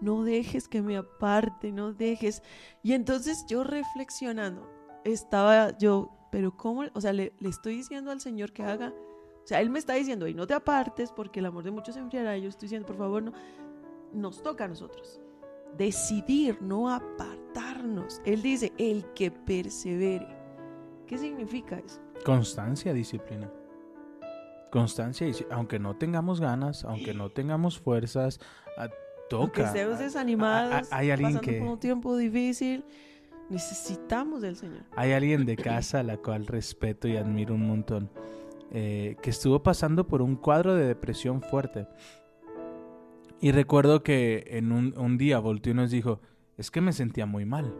No 0.00 0.24
dejes 0.24 0.66
que 0.66 0.80
me 0.80 0.96
aparte, 0.96 1.72
no 1.72 1.92
dejes. 1.92 2.42
Y 2.82 2.94
entonces 2.94 3.44
yo 3.46 3.64
reflexionando, 3.64 4.66
estaba 5.04 5.76
yo, 5.76 6.10
pero 6.32 6.56
¿cómo? 6.56 6.84
O 6.94 7.00
sea, 7.02 7.12
le, 7.12 7.34
le 7.38 7.48
estoy 7.50 7.76
diciendo 7.76 8.10
al 8.10 8.20
Señor 8.20 8.52
que 8.52 8.62
haga 8.62 8.94
o 9.42 9.46
sea, 9.46 9.60
Él 9.60 9.70
me 9.70 9.78
está 9.78 9.94
diciendo, 9.94 10.28
y 10.28 10.34
no 10.34 10.46
te 10.46 10.54
apartes 10.54 11.10
porque 11.10 11.40
el 11.40 11.46
amor 11.46 11.64
de 11.64 11.70
muchos 11.70 11.94
se 11.94 12.00
enfriará. 12.00 12.36
Yo 12.36 12.48
estoy 12.48 12.66
diciendo, 12.66 12.86
por 12.86 12.96
favor, 12.96 13.22
no. 13.22 13.32
Nos 14.12 14.42
toca 14.42 14.64
a 14.64 14.68
nosotros 14.68 15.20
decidir 15.76 16.60
no 16.60 16.90
apartarnos. 16.90 18.20
Él 18.24 18.42
dice, 18.42 18.72
el 18.78 19.04
que 19.14 19.30
persevere. 19.30 20.28
¿Qué 21.06 21.18
significa 21.18 21.78
eso? 21.78 22.00
Constancia, 22.24 22.92
disciplina. 22.92 23.50
Constancia, 24.70 25.26
aunque 25.50 25.78
no 25.78 25.96
tengamos 25.96 26.40
ganas, 26.40 26.84
aunque 26.84 27.14
no 27.14 27.30
tengamos 27.30 27.78
fuerzas, 27.78 28.40
ah, 28.78 28.88
toca. 29.28 29.42
Aunque 29.44 29.62
estemos 29.62 29.98
desanimados, 29.98 30.88
hay 30.92 31.10
alguien 31.10 31.34
pasando 31.34 31.52
que... 31.52 31.58
por 31.58 31.68
un 31.68 31.80
tiempo 31.80 32.16
difícil, 32.16 32.84
necesitamos 33.48 34.42
del 34.42 34.56
Señor. 34.56 34.84
Hay 34.96 35.12
alguien 35.12 35.44
de 35.44 35.56
casa 35.56 36.00
a 36.00 36.02
la 36.02 36.16
cual 36.16 36.46
respeto 36.46 37.08
y 37.08 37.16
admiro 37.16 37.54
un 37.54 37.66
montón. 37.66 38.10
Eh, 38.72 39.16
que 39.20 39.30
estuvo 39.30 39.64
pasando 39.64 40.06
por 40.06 40.22
un 40.22 40.36
cuadro 40.36 40.74
de 40.74 40.86
depresión 40.86 41.42
fuerte. 41.42 41.88
Y 43.40 43.52
recuerdo 43.52 44.02
que 44.02 44.44
en 44.50 44.70
un, 44.70 45.18
día 45.18 45.40
volteó 45.40 45.72
y 45.72 45.74
nos 45.74 45.90
dijo, 45.90 46.20
es 46.56 46.70
que 46.70 46.80
me 46.80 46.92
sentía 46.92 47.26
muy 47.26 47.44
mal. 47.44 47.74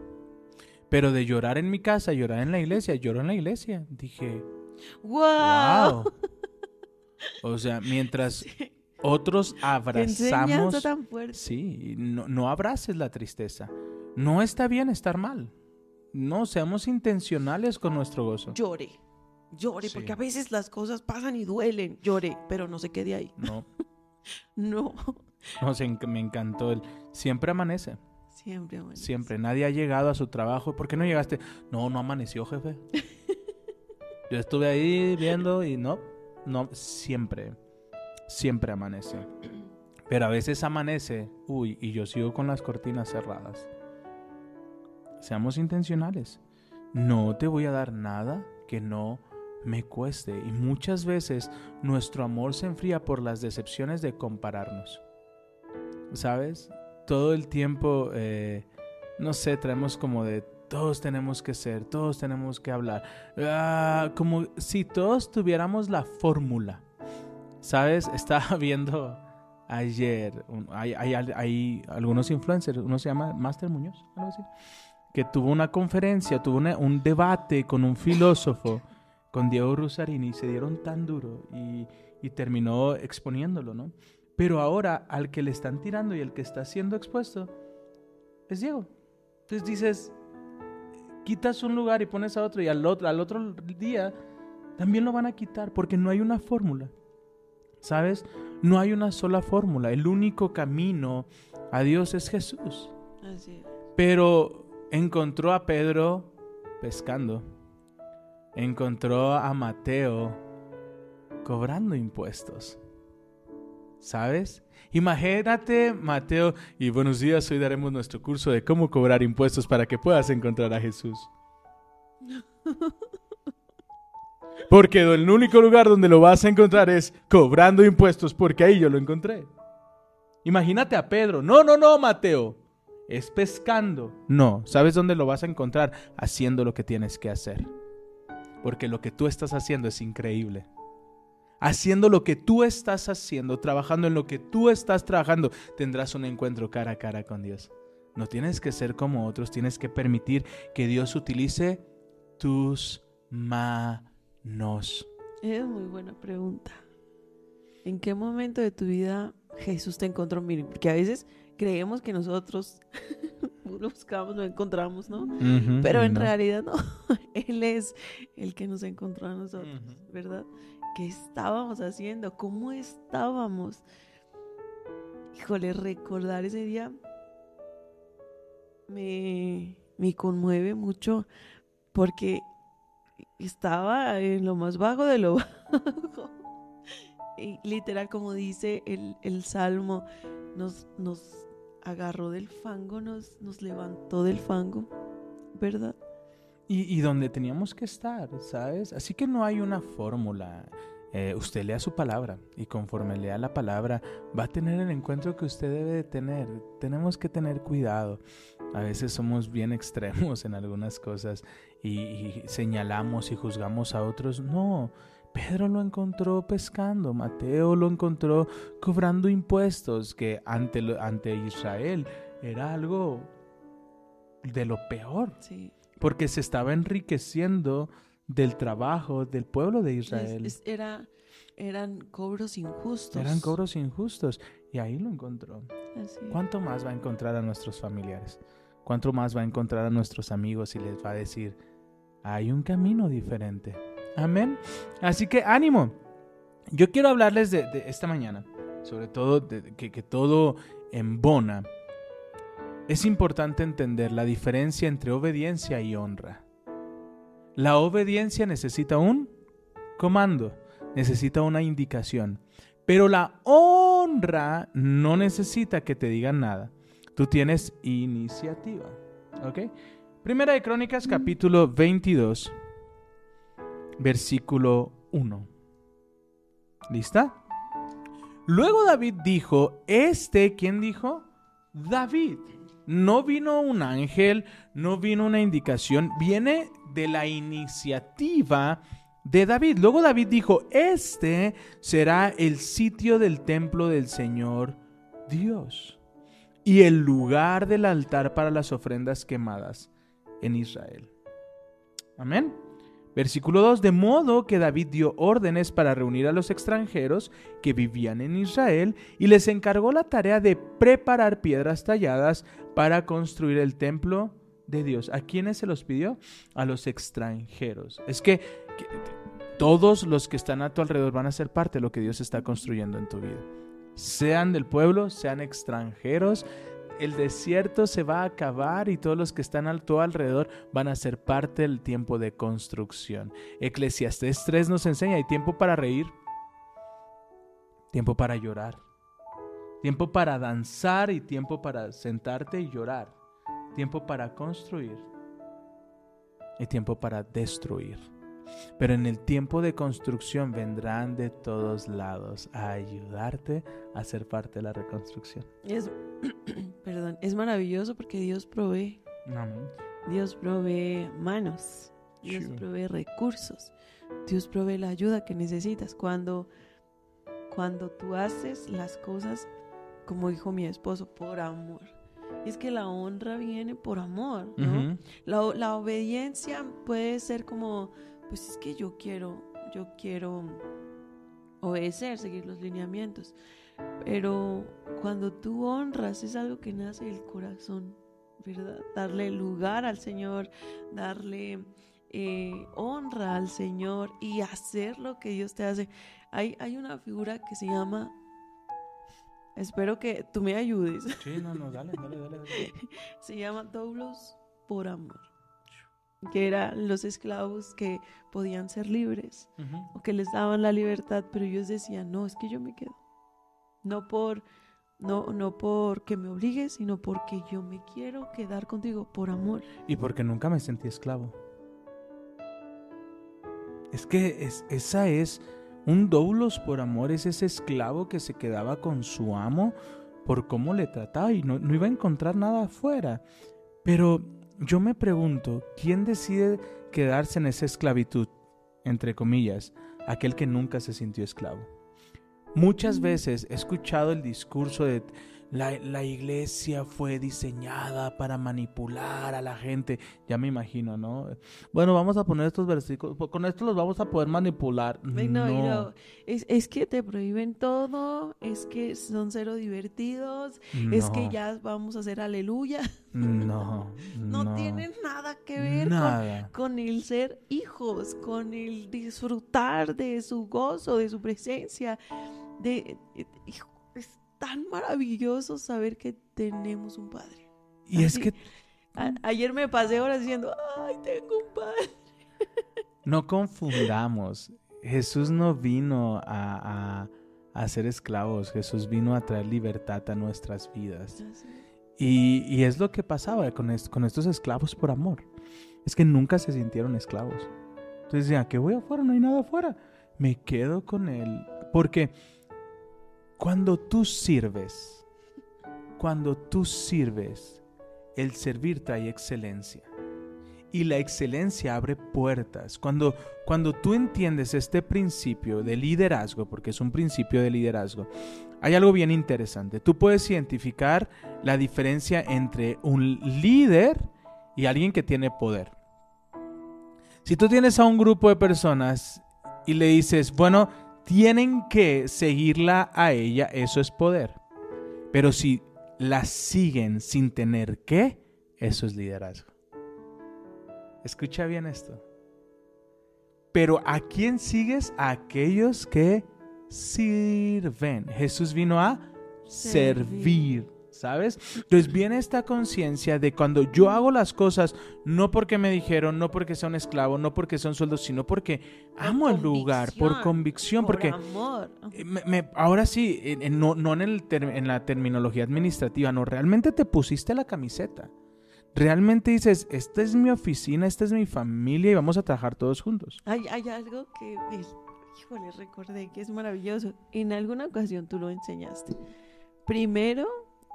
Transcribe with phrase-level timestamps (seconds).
[0.89, 3.85] Pero de llorar en mi casa, llorar en la iglesia, lloro en la iglesia.
[3.89, 4.43] Dije,
[5.03, 6.03] wow.
[7.43, 8.45] O sea, mientras
[9.01, 10.75] otros abrazamos...
[11.33, 13.69] Sí, no, no abraces la tristeza.
[14.15, 15.51] No está bien estar mal.
[16.13, 18.53] No, seamos intencionales con nuestro gozo.
[18.53, 18.89] Llore
[19.57, 23.33] llore, porque a veces las cosas pasan y duelen, llore, pero no se quede ahí.
[23.37, 23.65] No.
[24.55, 24.93] no.
[26.07, 27.97] Me encantó el siempre amanece.
[28.29, 29.03] Siempre amanece.
[29.03, 29.37] Siempre.
[29.37, 30.75] Nadie ha llegado a su trabajo.
[30.75, 31.39] ¿Por qué no llegaste?
[31.71, 32.77] No, no amaneció, jefe.
[34.31, 35.99] Yo estuve ahí viendo y no,
[36.45, 37.55] no, siempre,
[38.27, 39.17] siempre amanece.
[40.09, 43.67] Pero a veces amanece, uy, y yo sigo con las cortinas cerradas.
[45.19, 46.39] Seamos intencionales.
[46.93, 49.19] No te voy a dar nada que no
[49.63, 55.01] me cueste y muchas veces nuestro amor se enfría por las decepciones de compararnos.
[56.13, 56.69] ¿Sabes?
[57.07, 58.65] Todo el tiempo, eh,
[59.19, 63.03] no sé, traemos como de todos tenemos que ser, todos tenemos que hablar.
[63.37, 66.81] Ah, como si todos tuviéramos la fórmula.
[67.59, 68.07] ¿Sabes?
[68.15, 69.17] Estaba viendo
[69.67, 74.41] ayer, hay, hay, algunos influencers, uno se llama Master Muñoz, algo así,
[75.13, 78.81] que tuvo una conferencia, tuvo un debate con un filósofo
[79.31, 81.87] con Diego Rusarini se dieron tan duro y,
[82.31, 83.91] terminó exponiéndolo, ¿no?
[84.37, 87.49] Pero ahora al que le están tirando y el que está siendo expuesto
[88.47, 88.87] es Diego.
[89.41, 90.11] Entonces dices,
[91.23, 94.13] quitas un lugar y pones a otro y al otro, al otro día
[94.77, 96.89] también lo van a quitar porque no hay una fórmula.
[97.79, 98.25] ¿Sabes?
[98.61, 99.91] No hay una sola fórmula.
[99.91, 101.25] El único camino
[101.71, 102.91] a Dios es Jesús.
[103.95, 106.31] Pero encontró a Pedro
[106.79, 107.43] pescando
[108.55, 110.31] encontró a Mateo
[111.43, 112.79] cobrando impuestos.
[113.99, 114.63] ¿Sabes?
[114.91, 119.97] Imagínate, Mateo, y buenos días, hoy daremos nuestro curso de cómo cobrar impuestos para que
[119.97, 121.17] puedas encontrar a Jesús.
[124.69, 128.89] Porque el único lugar donde lo vas a encontrar es cobrando impuestos, porque ahí yo
[128.89, 129.45] lo encontré.
[130.45, 131.41] Imagínate a Pedro.
[131.41, 132.55] No, no, no, Mateo.
[133.09, 134.13] Es pescando.
[134.29, 135.91] No, ¿sabes dónde lo vas a encontrar?
[136.15, 137.67] Haciendo lo que tienes que hacer
[138.61, 140.65] porque lo que tú estás haciendo es increíble.
[141.61, 146.25] Haciendo lo que tú estás haciendo, trabajando en lo que tú estás trabajando, tendrás un
[146.25, 147.71] encuentro cara a cara con Dios.
[148.15, 151.79] No tienes que ser como otros, tienes que permitir que Dios utilice
[152.37, 155.07] tus manos.
[155.43, 156.71] Es muy buena pregunta.
[157.85, 160.41] ¿En qué momento de tu vida Jesús te encontró?
[160.41, 161.25] Miren, porque a veces
[161.57, 162.79] creemos que nosotros
[163.65, 165.27] lo buscamos, lo encontramos, ¿no?
[165.83, 166.73] Pero en realidad no.
[167.35, 167.95] Él es
[168.35, 169.79] el que nos encontró a nosotros,
[170.11, 170.43] ¿verdad?
[170.95, 172.35] ¿Qué estábamos haciendo?
[172.35, 173.83] ¿Cómo estábamos?
[175.37, 176.91] Híjole, recordar ese día
[178.87, 181.25] me, me conmueve mucho
[181.93, 182.41] porque
[183.39, 185.35] estaba en lo más bajo de lo
[185.71, 186.29] bajo.
[187.63, 190.03] Literal, como dice el, el salmo,
[190.55, 191.47] nos, nos
[191.81, 194.87] agarró del fango, nos, nos levantó del fango,
[195.59, 195.95] ¿verdad?
[196.67, 198.93] Y, donde teníamos que estar, ¿sabes?
[198.93, 200.69] Así que no hay una fórmula.
[201.13, 204.01] eh, usted lea su palabra y conforme lea la palabra
[204.37, 206.47] va a tener el encuentro que usted debe de tener.
[206.79, 208.19] Tenemos que tener cuidado.
[208.73, 211.43] A veces somos bien extremos en algunas cosas
[211.83, 214.39] y, y señalamos y juzgamos a otros.
[214.39, 214.91] No,
[215.33, 218.47] Pedro lo encontró pescando, Mateo lo encontró
[218.81, 222.05] cobrando impuestos, que ante, ante Israel
[222.41, 223.21] era algo
[224.43, 225.71] de lo peor, Sí.
[226.01, 227.89] Porque se estaba enriqueciendo
[228.27, 230.45] del trabajo del pueblo de Israel.
[230.45, 231.07] es- era,
[231.55, 233.21] eran cobros injustos.
[233.21, 234.41] Eran cobros injustos
[234.73, 235.63] y ahí lo encontró.
[236.31, 238.39] ¿Cuánto más va a encontrar a nuestros familiares?
[238.83, 241.55] ¿Cuánto más va a encontrar a nuestros amigos y les va a decir,
[242.23, 243.75] hay un camino diferente?
[244.17, 244.57] Amén.
[245.01, 245.93] Así que ánimo.
[246.71, 248.45] Yo quiero hablarles de, de esta mañana,
[248.83, 250.55] sobre todo de, que, que todo
[250.91, 251.63] embona.
[252.87, 256.43] Es importante entender la diferencia entre obediencia y honra.
[257.55, 259.29] La obediencia necesita un
[259.97, 260.57] comando,
[260.95, 262.39] necesita una indicación.
[262.85, 266.71] Pero la honra no necesita que te digan nada.
[267.15, 268.85] Tú tienes iniciativa.
[269.45, 269.59] ¿Ok?
[270.23, 272.51] Primera de Crónicas, capítulo 22,
[273.99, 275.47] versículo 1.
[276.89, 277.33] ¿Lista?
[278.47, 281.23] Luego David dijo, este, ¿quién dijo?
[281.73, 282.37] David.
[282.91, 284.43] No vino un ángel,
[284.73, 288.81] no vino una indicación, viene de la iniciativa
[289.23, 289.77] de David.
[289.79, 294.77] Luego David dijo, este será el sitio del templo del Señor
[295.29, 296.01] Dios
[296.65, 299.89] y el lugar del altar para las ofrendas quemadas
[300.41, 301.09] en Israel.
[302.17, 302.53] Amén.
[303.15, 308.21] Versículo 2, de modo que David dio órdenes para reunir a los extranjeros que vivían
[308.21, 314.31] en Israel y les encargó la tarea de preparar piedras talladas para construir el templo
[314.67, 315.09] de Dios.
[315.13, 316.17] ¿A quiénes se los pidió?
[316.55, 318.01] A los extranjeros.
[318.07, 318.39] Es que,
[318.77, 318.85] que
[319.57, 322.21] todos los que están a tu alrededor van a ser parte de lo que Dios
[322.21, 323.41] está construyendo en tu vida.
[323.95, 326.45] Sean del pueblo, sean extranjeros,
[327.01, 330.87] el desierto se va a acabar y todos los que están a tu alrededor van
[330.87, 333.33] a ser parte del tiempo de construcción.
[333.59, 336.05] Eclesiastés 3 nos enseña, hay tiempo para reír,
[337.91, 338.77] tiempo para llorar,
[339.81, 343.11] tiempo para danzar y tiempo para sentarte y llorar,
[343.75, 344.95] tiempo para construir
[346.59, 347.97] y tiempo para destruir.
[348.77, 354.59] Pero en el tiempo de construcción vendrán de todos lados a ayudarte a ser parte
[354.59, 355.45] de la reconstrucción.
[355.63, 355.91] Es,
[356.83, 359.01] perdón, es maravilloso porque Dios provee.
[359.27, 359.67] Amén.
[360.09, 361.93] Dios provee manos.
[362.23, 362.49] Dios Sí.
[362.57, 363.71] provee recursos.
[364.27, 365.95] Dios provee la ayuda que necesitas.
[365.95, 366.47] Cuando,
[367.55, 369.47] cuando tú haces las cosas,
[370.05, 371.81] como dijo mi esposo, por amor.
[372.45, 374.89] Es que la honra viene por amor, ¿no?
[374.91, 374.97] Ujú.
[375.25, 377.91] La, o- la obediencia puede ser como,
[378.31, 379.43] pues es que yo quiero,
[379.75, 380.45] yo quiero
[381.59, 383.35] obedecer, seguir los lineamientos.
[384.05, 384.63] Pero
[385.01, 387.93] cuando tú honras es algo que nace del corazón,
[388.45, 388.79] ¿verdad?
[388.95, 390.49] Darle lugar al Señor,
[390.93, 391.65] darle
[392.09, 395.89] eh, honra al Señor y hacer lo que Dios te hace.
[396.31, 398.09] Hay, hay una figura que se llama,
[399.57, 402.37] espero que tú me ayudes, Sí, no, no, dale, dale, dale.
[402.37, 402.73] dale.
[403.19, 404.37] se llama Doulos
[404.69, 405.19] por amor,
[406.29, 407.99] que eran los esclavos que
[408.31, 409.49] podían ser libres
[409.95, 412.95] o que les daban la libertad, pero ellos decían, no, es que yo me quedo.
[413.83, 414.43] No por,
[414.99, 419.63] no, no porque me obligues, sino porque yo me quiero quedar contigo por amor.
[419.87, 421.33] Y porque nunca me sentí esclavo.
[423.91, 425.41] Es que es, esa es
[425.85, 429.73] un doulos por amor, es ese esclavo que se quedaba con su amo
[430.25, 433.23] por cómo le trataba y no, no iba a encontrar nada afuera.
[433.83, 434.21] Pero
[434.61, 436.59] yo me pregunto, ¿quién decide
[436.91, 438.27] quedarse en esa esclavitud,
[438.85, 439.73] entre comillas,
[440.07, 441.67] aquel que nunca se sintió esclavo?
[442.53, 445.01] Muchas veces he escuchado el discurso de
[445.51, 449.99] la, la iglesia fue diseñada para manipular a la gente.
[450.27, 451.27] Ya me imagino, ¿no?
[451.73, 453.17] Bueno, vamos a poner estos versículos.
[453.29, 454.99] Con esto los vamos a poder manipular.
[455.03, 455.47] No, No.
[455.49, 455.93] no,
[456.25, 460.61] Es, es que te prohíben todo, es que son cero divertidos,
[460.91, 462.81] es que ya vamos a hacer aleluya.
[463.13, 463.91] No.
[464.17, 464.55] No, no.
[464.55, 466.49] tienen nada que ver con, Nada.
[466.53, 471.99] con el ser hijos, con el disfrutar de su gozo, de su presencia.
[472.61, 473.25] De, eh,
[474.41, 477.47] tan maravilloso saber que tenemos un padre.
[477.87, 478.33] Y es Así- que
[478.95, 481.89] A- ayer me pasé horas diciendo, ay, tengo un padre.
[483.05, 484.51] no confundamos.
[484.83, 487.09] Jesús no vino a, a,
[487.53, 488.51] a ser esclavos.
[488.51, 491.23] Jesús vino a traer libertad a nuestras vidas.
[491.97, 495.23] Y, y es lo que pasaba con, con estos esclavos por amor.
[495.85, 497.47] Es que nunca se sintieron esclavos.
[498.03, 499.03] Entonces decían, ¿qué voy afuera?
[499.03, 499.77] No hay nada afuera.
[500.17, 501.45] me quedo con él.
[501.71, 502.11] Porque
[503.41, 505.03] cuando tú sirves,
[505.97, 507.59] cuando tú sirves,
[508.15, 509.81] el servir trae excelencia.
[510.71, 512.77] Y la excelencia abre puertas.
[512.77, 513.15] Cuando,
[513.47, 518.07] cuando tú entiendes este principio de liderazgo, porque es un principio de liderazgo,
[518.61, 519.79] hay algo bien interesante.
[519.79, 521.09] Tú puedes identificar
[521.41, 524.07] la diferencia entre un líder
[524.55, 525.71] y alguien que tiene poder.
[527.23, 529.19] Si tú tienes a un grupo de personas
[529.65, 530.69] y le dices, bueno,
[531.05, 534.33] tienen que seguirla a ella, eso es poder.
[535.11, 535.61] Pero si
[535.97, 538.19] la siguen sin tener que,
[538.57, 539.51] eso es liderazgo.
[541.03, 542.01] Escucha bien esto.
[543.51, 544.93] Pero ¿a quién sigues?
[544.97, 546.23] A aquellos que
[546.69, 548.07] sirven.
[548.07, 548.99] Jesús vino a
[549.45, 550.65] servir.
[551.01, 551.39] ¿Sabes?
[551.55, 556.29] Entonces viene esta conciencia de cuando yo hago las cosas, no porque me dijeron, no
[556.29, 558.61] porque sea un esclavo, no porque son sueldos, sino porque
[558.99, 561.71] amo el lugar, por convicción, por porque amor.
[561.91, 566.11] eh, me- me- ahora sí, en- no, no en, el ter- en la terminología administrativa,
[566.11, 568.11] no, realmente te pusiste la camiseta.
[568.75, 572.79] Realmente dices, esta es mi oficina, esta es mi familia y vamos a trabajar todos
[572.79, 573.17] juntos.
[573.25, 574.35] Hay, hay algo que,
[575.19, 576.93] híjole, recordé que es maravilloso.
[577.11, 578.95] En alguna ocasión tú lo enseñaste.
[579.65, 580.27] Primero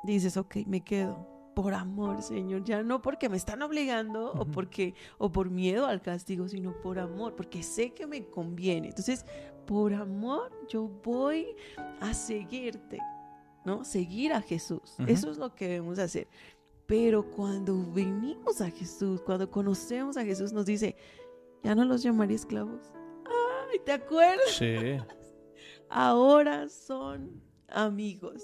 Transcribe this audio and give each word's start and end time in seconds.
dices, 0.02 0.36
ok, 0.36 0.56
me 0.66 0.82
quedo. 0.82 1.34
Por 1.54 1.72
amor, 1.72 2.20
Señor, 2.20 2.64
ya 2.64 2.82
no 2.82 3.00
porque 3.00 3.30
me 3.30 3.38
están 3.38 3.62
obligando 3.62 4.30
o 4.32 4.44
porque 4.44 4.94
o 5.16 5.32
por 5.32 5.48
miedo 5.48 5.86
al 5.86 6.02
castigo, 6.02 6.48
sino 6.48 6.78
por 6.82 6.98
amor, 6.98 7.34
porque 7.34 7.62
sé 7.62 7.94
que 7.94 8.06
me 8.06 8.26
conviene. 8.26 8.88
Entonces, 8.88 9.24
por 9.66 9.94
amor, 9.94 10.52
yo 10.68 10.86
voy 11.02 11.56
a 12.00 12.12
seguirte, 12.12 12.98
¿no? 13.64 13.84
Seguir 13.86 14.34
a 14.34 14.42
Jesús. 14.42 14.96
Eso 15.06 15.30
es 15.30 15.38
lo 15.38 15.54
que 15.54 15.66
debemos 15.66 15.98
hacer. 15.98 16.28
Pero 16.86 17.28
cuando 17.30 17.90
venimos 17.90 18.60
a 18.60 18.70
Jesús, 18.70 19.22
cuando 19.22 19.50
conocemos 19.50 20.18
a 20.18 20.24
Jesús, 20.24 20.52
nos 20.52 20.66
dice, 20.66 20.94
ya 21.62 21.74
no 21.74 21.84
los 21.84 22.02
llamaré 22.02 22.34
esclavos. 22.34 22.92
Ay, 23.24 23.80
¿te 23.84 23.92
acuerdas? 23.92 24.50
Sí. 24.56 24.76
Ahora 25.88 26.68
son 26.68 27.42
amigos. 27.68 28.42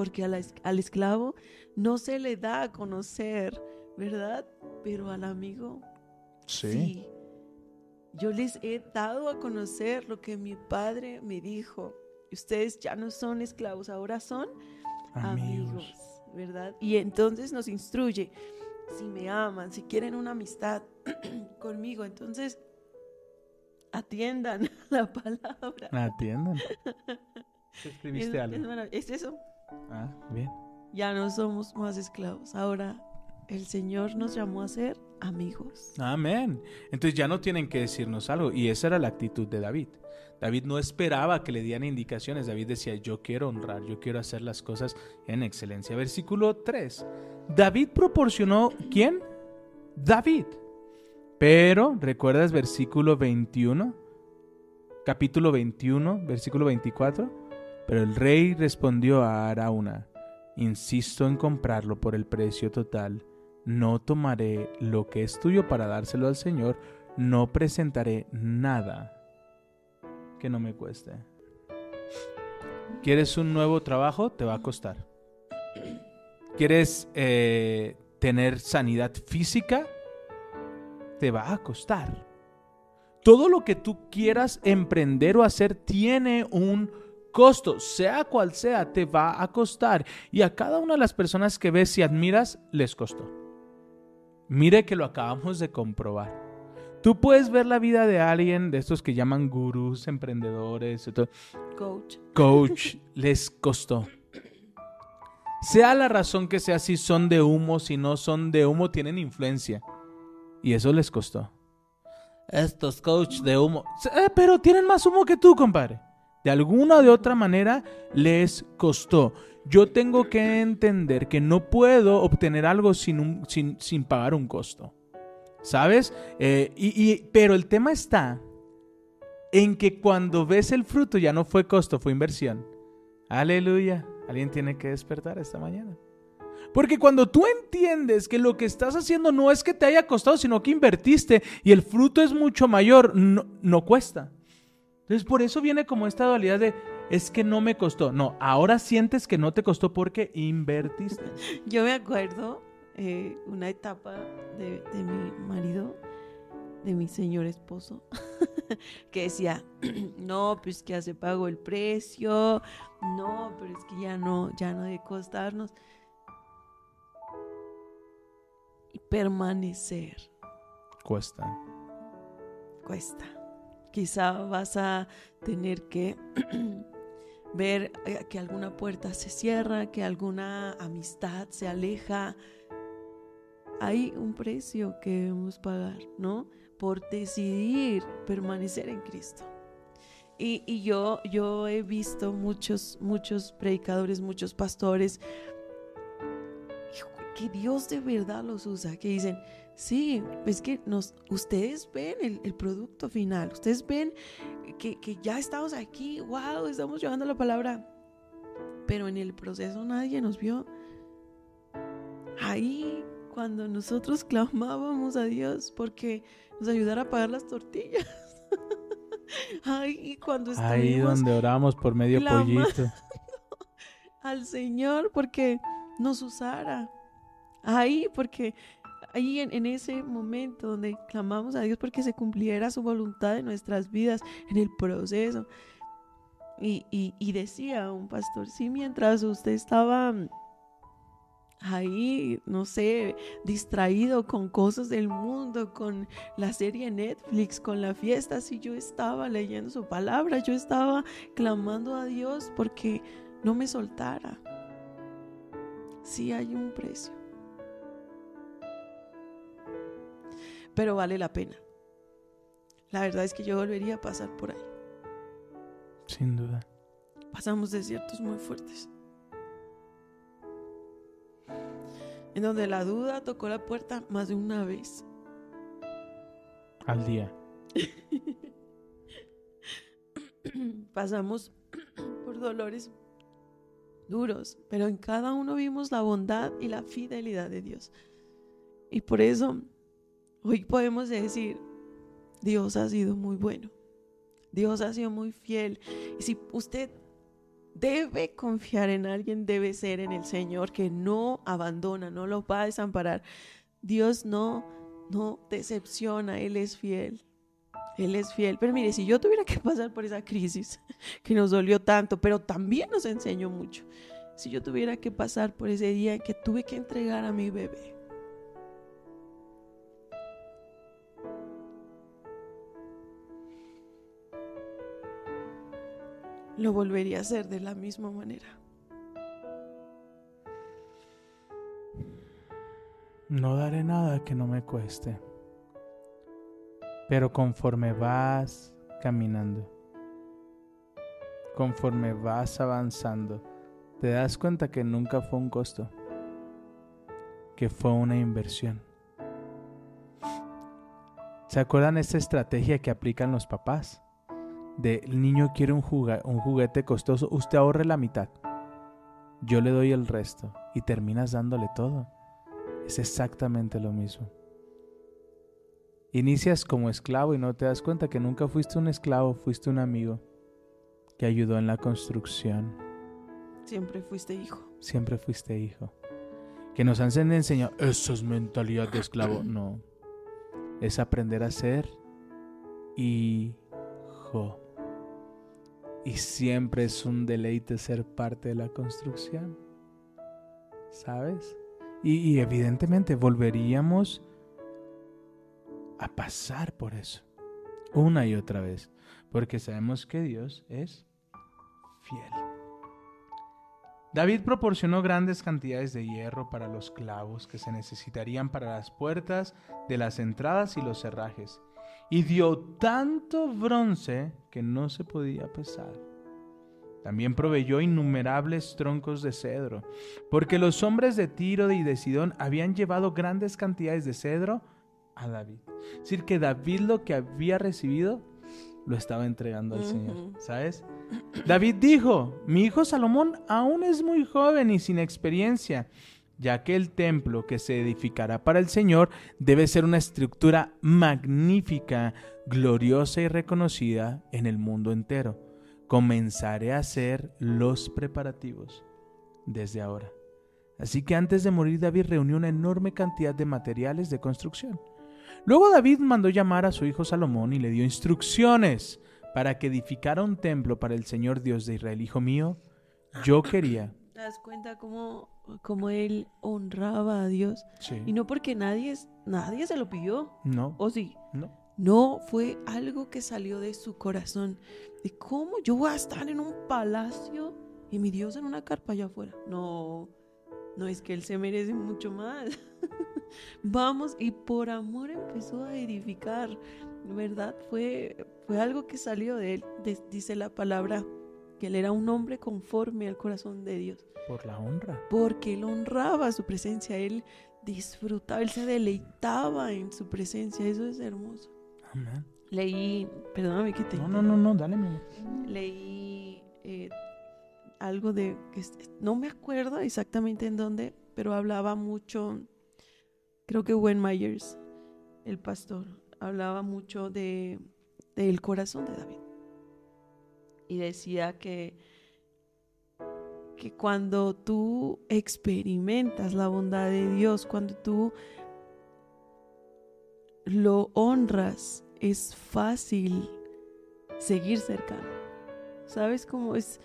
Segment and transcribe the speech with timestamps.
[0.00, 1.34] Porque a la es- al esclavo
[1.76, 3.60] no se le da a conocer,
[3.98, 4.46] ¿verdad?
[4.82, 5.82] Pero al amigo
[6.46, 6.72] Sí.
[6.72, 7.06] sí.
[8.14, 11.94] Yo les he dado a conocer lo que mi padre me dijo.
[12.32, 14.48] Ustedes ya no son esclavos, ahora son
[15.12, 16.22] amigos, Amigos.
[16.34, 16.74] ¿verdad?
[16.80, 18.32] Y entonces nos instruye,
[18.96, 20.82] si me aman, si quieren una amistad
[21.60, 22.58] conmigo, entonces
[23.92, 25.90] atiendan la palabra.
[25.92, 26.56] Atiendan.
[27.82, 28.72] ¿Qué Es, escribiste es algo?
[28.90, 29.38] es eso,
[29.90, 30.50] Ah, bien.
[30.92, 32.96] ya no somos más esclavos, ahora
[33.48, 35.94] el Señor nos llamó a ser amigos.
[35.98, 36.62] Amén.
[36.92, 38.52] Entonces ya no tienen que decirnos algo.
[38.52, 39.88] Y esa era la actitud de David.
[40.40, 42.46] David no esperaba que le dieran indicaciones.
[42.46, 45.96] David decía, yo quiero honrar, yo quiero hacer las cosas en excelencia.
[45.96, 47.06] Versículo 3.
[47.54, 49.20] David proporcionó, ¿quién?
[49.96, 50.46] David.
[51.38, 53.94] Pero, ¿recuerdas versículo 21?
[55.04, 57.49] Capítulo 21, versículo 24.
[57.90, 60.06] Pero el rey respondió a Arauna,
[60.54, 63.24] insisto en comprarlo por el precio total
[63.64, 66.78] no tomaré lo que es tuyo para dárselo al Señor,
[67.16, 69.12] no presentaré nada
[70.38, 71.10] que no me cueste.
[73.02, 74.30] ¿Quieres un nuevo trabajo?
[74.30, 75.04] Te va a costar.
[76.56, 79.84] ¿Quieres eh, tener sanidad física?
[81.18, 82.24] Te va a costar.
[83.24, 89.04] Todo lo que tú quieras emprender o hacer tiene un costo, sea cual sea, te
[89.04, 90.04] va a costar.
[90.30, 93.28] Y a cada una de las personas que ves y admiras, les costó.
[94.48, 96.50] Mire que lo acabamos de comprobar.
[97.02, 101.28] Tú puedes ver la vida de alguien de estos que llaman gurús, emprendedores, y todo.
[101.78, 102.16] Coach.
[102.34, 104.06] coach, les costó.
[105.62, 109.18] Sea la razón que sea, si son de humo, si no son de humo, tienen
[109.18, 109.80] influencia.
[110.62, 111.50] Y eso les costó.
[112.48, 113.84] Estos coach de humo.
[114.14, 116.00] Eh, pero tienen más humo que tú, compadre.
[116.44, 119.34] De alguna o de otra manera les costó.
[119.66, 124.94] Yo tengo que entender que no puedo obtener algo sin, sin, sin pagar un costo.
[125.62, 126.14] ¿Sabes?
[126.38, 128.40] Eh, y, y- pero el tema está
[129.52, 132.64] en que cuando ves el fruto ya no fue costo, fue inversión.
[133.28, 134.06] Aleluya.
[134.28, 135.96] Alguien tiene que despertar esta mañana.
[136.72, 140.36] Porque cuando tú entiendes que lo que estás haciendo no es que te haya costado,
[140.36, 144.32] sino que invertiste y el fruto es mucho mayor, no, no cuesta.
[145.10, 146.72] Entonces por eso viene como esta dualidad de,
[147.10, 148.12] es que no me costó.
[148.12, 151.24] No, ahora sientes que no te costó porque invertiste.
[151.66, 152.62] Yo me acuerdo
[152.94, 154.14] eh, una etapa
[154.56, 155.96] de, de mi marido,
[156.84, 158.04] de mi señor esposo,
[159.10, 159.64] que decía,
[160.16, 162.62] no, pues que hace pago el precio,
[163.02, 165.74] no, pero es que ya no, ya no debe costarnos.
[168.92, 170.30] Y permanecer
[171.02, 171.52] Cuesta.
[172.86, 173.39] cuesta.
[173.92, 175.08] Quizá vas a
[175.44, 176.16] tener que
[177.54, 182.36] ver eh, que alguna puerta se cierra, que alguna amistad se aleja.
[183.80, 186.48] Hay un precio que debemos pagar, ¿no?
[186.78, 189.44] Por decidir permanecer en Cristo.
[190.38, 195.20] Y, y yo, yo he visto muchos, muchos predicadores, muchos pastores,
[197.34, 199.38] que Dios de verdad los usa, que dicen,
[199.80, 204.12] sí, es que nos, ustedes ven el, el producto final, ustedes ven
[204.78, 207.88] que, que ya estamos aquí, wow, estamos llevando la palabra,
[208.86, 210.66] pero en el proceso nadie nos vio.
[212.42, 216.22] Ahí, cuando nosotros clamábamos a Dios porque
[216.58, 218.06] nos ayudara a pagar las tortillas.
[219.64, 222.84] Ahí, cuando Ahí donde oramos por medio pollito.
[224.22, 225.58] al Señor porque
[225.98, 226.90] nos usara.
[227.62, 228.54] Ahí, porque
[229.12, 233.90] ahí en, ese momento donde clamamos a Dios porque se cumpliera su voluntad en nuestras
[233.90, 234.20] vidas,
[234.50, 235.46] en el proceso.
[236.60, 240.28] Y, decía un pastor, sí, mientras usted estaba mm,
[241.60, 248.42] ahí, no sé, distraído con cosas del mundo, con la serie Netflix, con la fiesta,
[248.42, 251.02] sí, yo estaba leyendo su palabra, yo estaba
[251.34, 253.02] clamando a Dios porque
[253.42, 254.38] no me soltara.
[256.02, 257.19] Sí hay un precio.
[260.80, 261.58] Pero vale la pena.
[262.90, 264.64] La verdad es que yo volvería a pasar por ahí.
[266.06, 266.60] Sin duda.
[267.30, 268.88] Pasamos desiertos muy fuertes.
[272.34, 275.04] En donde la duda tocó la puerta más de una vez.
[276.86, 277.30] Al día.
[280.94, 281.52] Pasamos
[282.24, 282.90] por dolores
[284.08, 287.92] duros, pero en cada uno vimos la bondad y la fidelidad de Dios.
[288.90, 289.60] Y por eso
[290.42, 291.58] hoy podemos decir,
[292.42, 293.70] Dios ha sido muy bueno.
[294.52, 295.78] Dios ha sido muy fiel.
[296.18, 296.90] Y si usted
[297.74, 302.62] debe confiar en alguien, debe ser en el Señor que no abandona, no lo va
[302.62, 303.22] a desamparar.
[303.82, 307.22] Dios no no decepciona, él es fiel.
[307.98, 308.56] Él es fiel.
[308.58, 310.80] Pero mire, si yo tuviera que pasar por esa crisis
[311.22, 313.84] que nos dolió tanto, pero también nos enseñó mucho.
[314.36, 317.50] Si yo tuviera que pasar por ese día en que tuve que entregar a mi
[317.50, 317.94] bebé.
[326.60, 328.44] Lo volvería a hacer de la misma manera.
[333.30, 335.18] No daré nada que no me cueste.
[337.08, 339.72] Pero conforme vas caminando,
[341.56, 343.42] conforme vas avanzando,
[343.98, 345.88] te das cuenta que nunca fue un costo,
[347.56, 348.82] que fue una inversión.
[351.48, 354.02] ¿Se acuerdan esta estrategia que aplican los papás?
[354.80, 358.28] De el niño quiere un, juga- un juguete costoso, usted ahorre la mitad,
[359.42, 362.06] yo le doy el resto y terminas dándole todo.
[362.86, 364.30] Es exactamente lo mismo.
[366.12, 369.78] Inicias como esclavo y no te das cuenta que nunca fuiste un esclavo, fuiste un
[369.78, 370.18] amigo
[371.18, 372.74] que ayudó en la construcción.
[373.64, 374.58] Siempre fuiste hijo.
[374.80, 375.92] Siempre fuiste hijo.
[376.74, 379.42] Que nos han enseñado, eso es mentalidad de esclavo.
[379.44, 379.80] No.
[380.80, 381.88] Es aprender a ser
[382.96, 384.58] hijo.
[386.04, 389.58] Y siempre es un deleite ser parte de la construcción.
[390.90, 391.56] ¿Sabes?
[392.02, 394.22] Y, evidentemente volveríamos
[395.98, 397.22] a pasar por eso.
[397.92, 398.90] Una y otra vez.
[399.30, 401.06] Porque sabemos que Dios es
[402.00, 402.50] fiel.
[404.12, 409.54] David proporcionó grandes cantidades de hierro para los clavos que se necesitarían para las puertas
[409.88, 411.60] de las entradas y los cerrajes,
[412.10, 415.92] y dio tanto bronce que no se podía pesar.
[417.02, 419.82] También proveyó innumerables troncos de cedro,
[420.30, 424.60] porque los hombres de Tiro y de Sidón habían llevado grandes cantidades de cedro
[425.14, 425.60] a David.
[425.92, 428.20] Es decir, que David lo que había recibido
[428.86, 430.32] lo estaba entregando al Señor.
[430.38, 430.84] ¿sabes?
[431.46, 435.88] David dijo, mi hijo Salomón aún es muy joven y sin experiencia,
[436.40, 442.14] ya que el templo que se edificará para el Señor debe ser una estructura magnífica,
[442.46, 445.38] gloriosa y reconocida en el mundo entero.
[445.86, 448.82] Comenzaré a hacer los preparativos
[449.44, 450.10] desde ahora.
[450.78, 454.80] Así que antes de morir David reunió una enorme cantidad de materiales de construcción.
[455.44, 458.98] Luego David mandó llamar a su hijo Salomón y le dio instrucciones
[459.34, 462.00] para que edificara un templo para el Señor Dios de Israel.
[462.00, 462.56] Hijo mío,
[463.24, 463.92] yo quería.
[464.20, 465.30] ¿Te das cuenta cómo,
[465.62, 467.64] cómo él honraba a Dios?
[467.80, 468.02] Sí.
[468.04, 468.92] Y no porque nadie,
[469.24, 470.34] nadie se lo pidió.
[470.44, 471.16] No, ¿O sí?
[471.32, 471.50] no.
[471.78, 474.58] No, fue algo que salió de su corazón.
[475.02, 477.54] De cómo yo voy a estar en un palacio
[477.90, 479.34] y mi Dios en una carpa allá afuera.
[479.46, 480.10] No,
[480.76, 482.50] no es que él se merece mucho más.
[483.62, 486.50] Vamos, y por amor empezó a edificar,
[487.06, 487.56] ¿verdad?
[487.70, 489.64] Fue, fue algo que salió de él.
[489.82, 491.06] De- dice la palabra
[491.60, 494.98] que él era un hombre conforme al corazón de Dios, Por la honra.
[495.08, 497.22] porque él honraba su presencia, él
[497.64, 500.66] disfrutaba, él se deleitaba en su presencia.
[500.66, 501.50] Eso es hermoso.
[501.92, 502.24] Amén.
[502.50, 505.00] Leí, perdóname que te No, no, no, no, dale, mi amor.
[505.46, 506.88] leí eh,
[507.78, 508.62] algo de que
[509.00, 512.40] no me acuerdo exactamente en dónde, pero hablaba mucho,
[513.46, 514.58] creo que Wayne Myers,
[515.24, 515.86] el pastor,
[516.18, 517.60] hablaba mucho de
[518.16, 519.16] del corazón de David
[520.70, 521.74] y decía que
[523.56, 528.10] que cuando tú experimentas la bondad de Dios, cuando tú
[530.46, 533.28] lo honras, es fácil
[534.18, 535.10] seguir cercano.
[535.84, 536.80] ¿Sabes cómo es?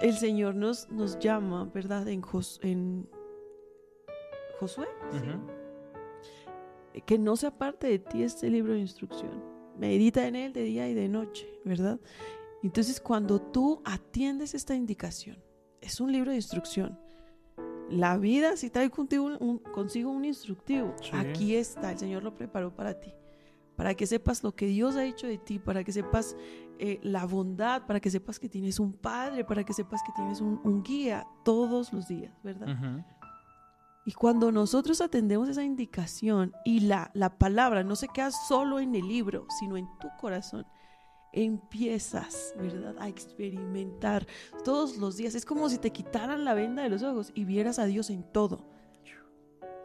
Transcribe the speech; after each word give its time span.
El 0.00 0.14
Señor 0.14 0.54
nos, 0.54 0.88
nos 0.88 1.18
llama, 1.18 1.70
¿verdad? 1.74 2.08
En, 2.08 2.22
Jos- 2.22 2.60
en 2.62 3.06
Josué, 4.58 4.86
que 7.04 7.18
no 7.18 7.36
se 7.36 7.46
aparte 7.46 7.88
de 7.88 7.98
ti 7.98 8.22
este 8.22 8.48
libro 8.48 8.72
de 8.72 8.78
instrucción. 8.80 9.42
Medita 9.78 10.26
en 10.26 10.34
él 10.34 10.52
de 10.54 10.62
día 10.62 10.88
y 10.88 10.94
de 10.94 11.08
noche, 11.08 11.46
¿verdad? 11.64 12.00
Entonces, 12.62 13.00
cuando 13.00 13.40
tú 13.40 13.80
atiendes 13.84 14.54
esta 14.54 14.74
indicación, 14.74 15.38
es 15.80 16.00
un 16.00 16.10
libro 16.12 16.30
de 16.30 16.36
instrucción. 16.36 16.98
La 17.88 18.16
vida 18.18 18.56
si 18.56 18.68
trae 18.68 18.90
contigo 18.90 19.24
un- 19.24 19.36
un- 19.40 19.58
consigo 19.58 20.10
un 20.10 20.24
instructivo. 20.24 20.94
Sí. 21.00 21.10
Aquí 21.14 21.54
está, 21.56 21.92
el 21.92 21.98
Señor 21.98 22.22
lo 22.22 22.34
preparó 22.34 22.74
para 22.74 22.98
ti. 23.00 23.14
Para 23.76 23.94
que 23.94 24.06
sepas 24.08 24.42
lo 24.42 24.56
que 24.56 24.66
Dios 24.66 24.96
ha 24.96 25.04
hecho 25.04 25.28
de 25.28 25.38
ti, 25.38 25.58
para 25.60 25.84
que 25.84 25.92
sepas 25.92 26.36
eh, 26.80 26.98
la 27.02 27.24
bondad, 27.26 27.86
para 27.86 27.98
que 28.00 28.10
sepas 28.10 28.38
que 28.38 28.48
tienes 28.48 28.78
un 28.80 28.92
padre, 28.92 29.44
para 29.44 29.64
que 29.64 29.72
sepas 29.72 30.00
que 30.04 30.12
tienes 30.14 30.40
un, 30.40 30.60
un 30.64 30.82
guía 30.82 31.26
todos 31.44 31.92
los 31.92 32.06
días, 32.08 32.32
¿verdad? 32.42 32.66
Y 34.04 34.12
cuando 34.12 34.50
nosotros 34.52 35.00
atendemos 35.00 35.48
esa 35.48 35.62
indicación 35.62 36.52
y 36.64 36.80
la, 36.80 37.10
la 37.14 37.36
palabra 37.38 37.82
no 37.84 37.94
se 37.96 38.08
queda 38.08 38.30
solo 38.30 38.80
en 38.80 38.94
el 38.94 39.06
libro, 39.06 39.46
sino 39.60 39.76
en 39.76 39.86
tu 40.00 40.08
corazón, 40.20 40.66
empiezas, 41.44 42.54
¿verdad?, 42.58 42.96
a 42.98 43.08
experimentar 43.08 44.26
todos 44.64 44.96
los 44.96 45.16
días. 45.16 45.34
Es 45.34 45.44
como 45.44 45.68
si 45.68 45.78
te 45.78 45.90
quitaran 45.90 46.44
la 46.44 46.54
venda 46.54 46.82
de 46.82 46.88
los 46.88 47.02
ojos 47.02 47.32
y 47.34 47.44
vieras 47.44 47.78
a 47.78 47.86
Dios 47.86 48.10
en 48.10 48.22
todo. 48.22 48.64